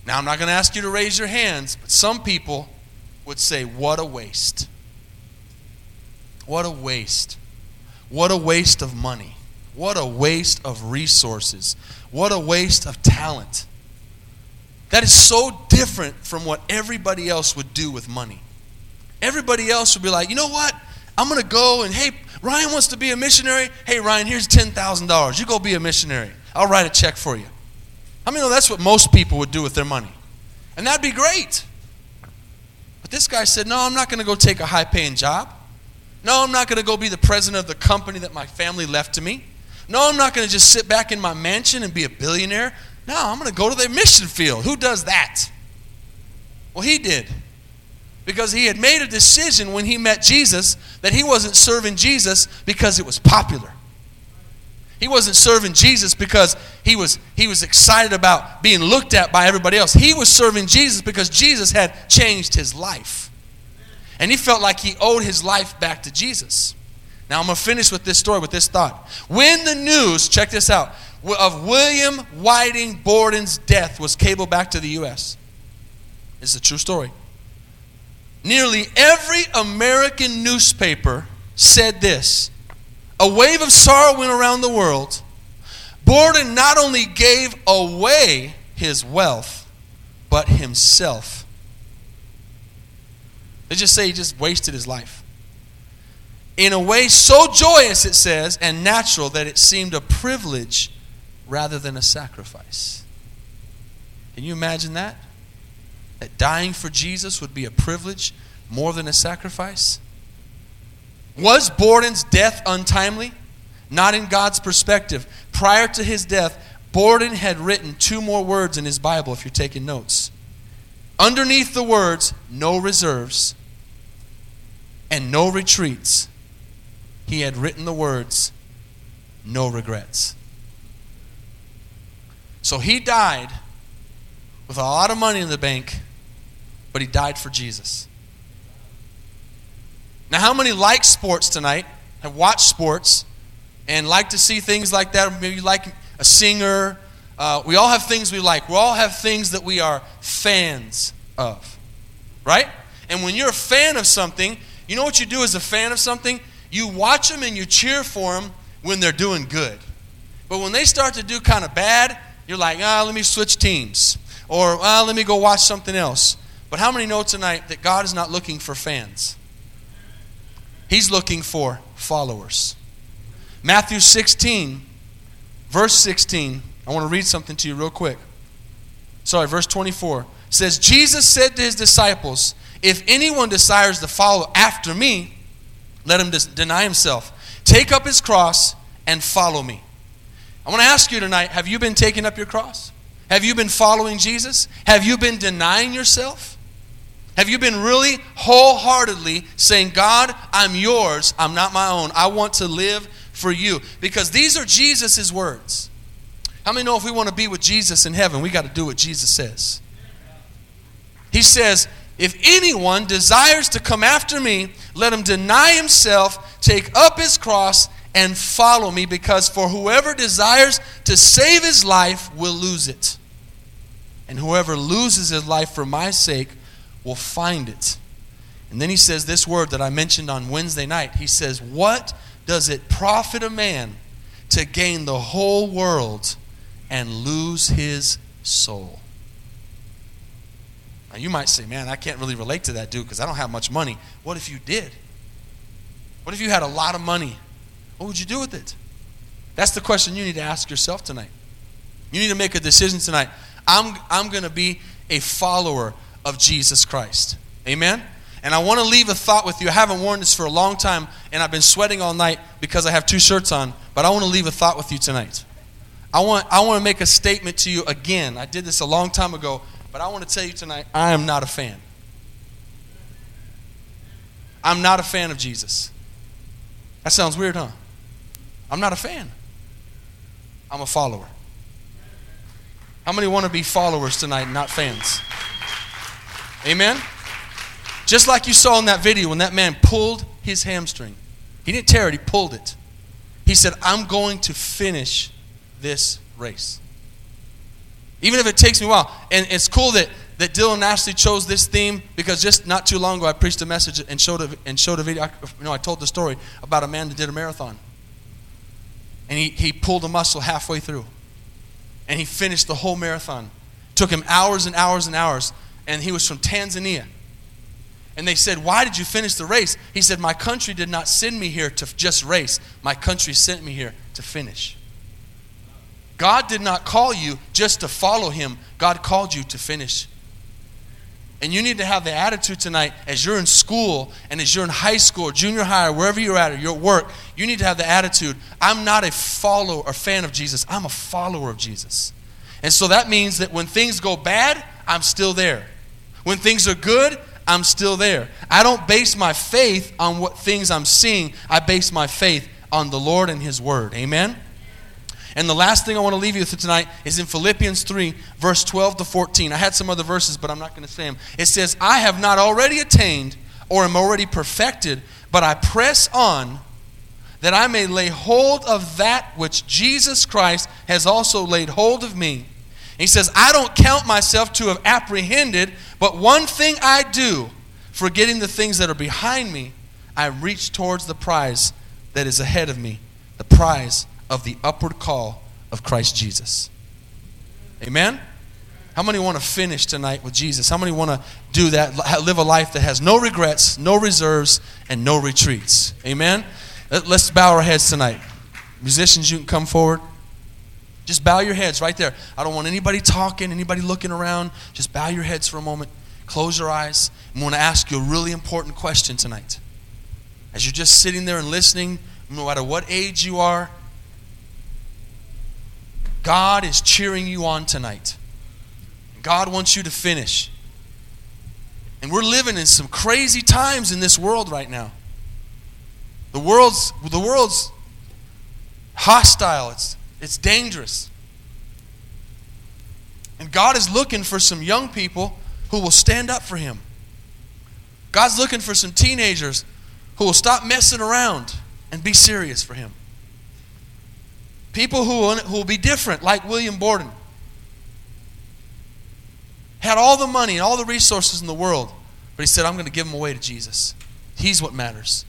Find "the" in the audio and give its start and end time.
37.08-37.18, 37.68-37.74, 43.74-43.88, 69.64-69.74, 74.80-74.88, 84.62-84.72, 121.74-121.82, 127.84-127.92, 135.48-135.58, 235.04-235.18, 249.72-249.82, 306.00-306.06, 312.66-312.74, 319.34-319.44, 332.04-332.12, 337.78-337.88, 352.90-353.00, 355.48-355.54, 378.40-378.48, 381.06-381.14, 383.38-383.44, 384.44-384.56, 426.32-426.40, 427.10-427.20, 450.16-450.26, 450.76-450.84, 451.46-451.54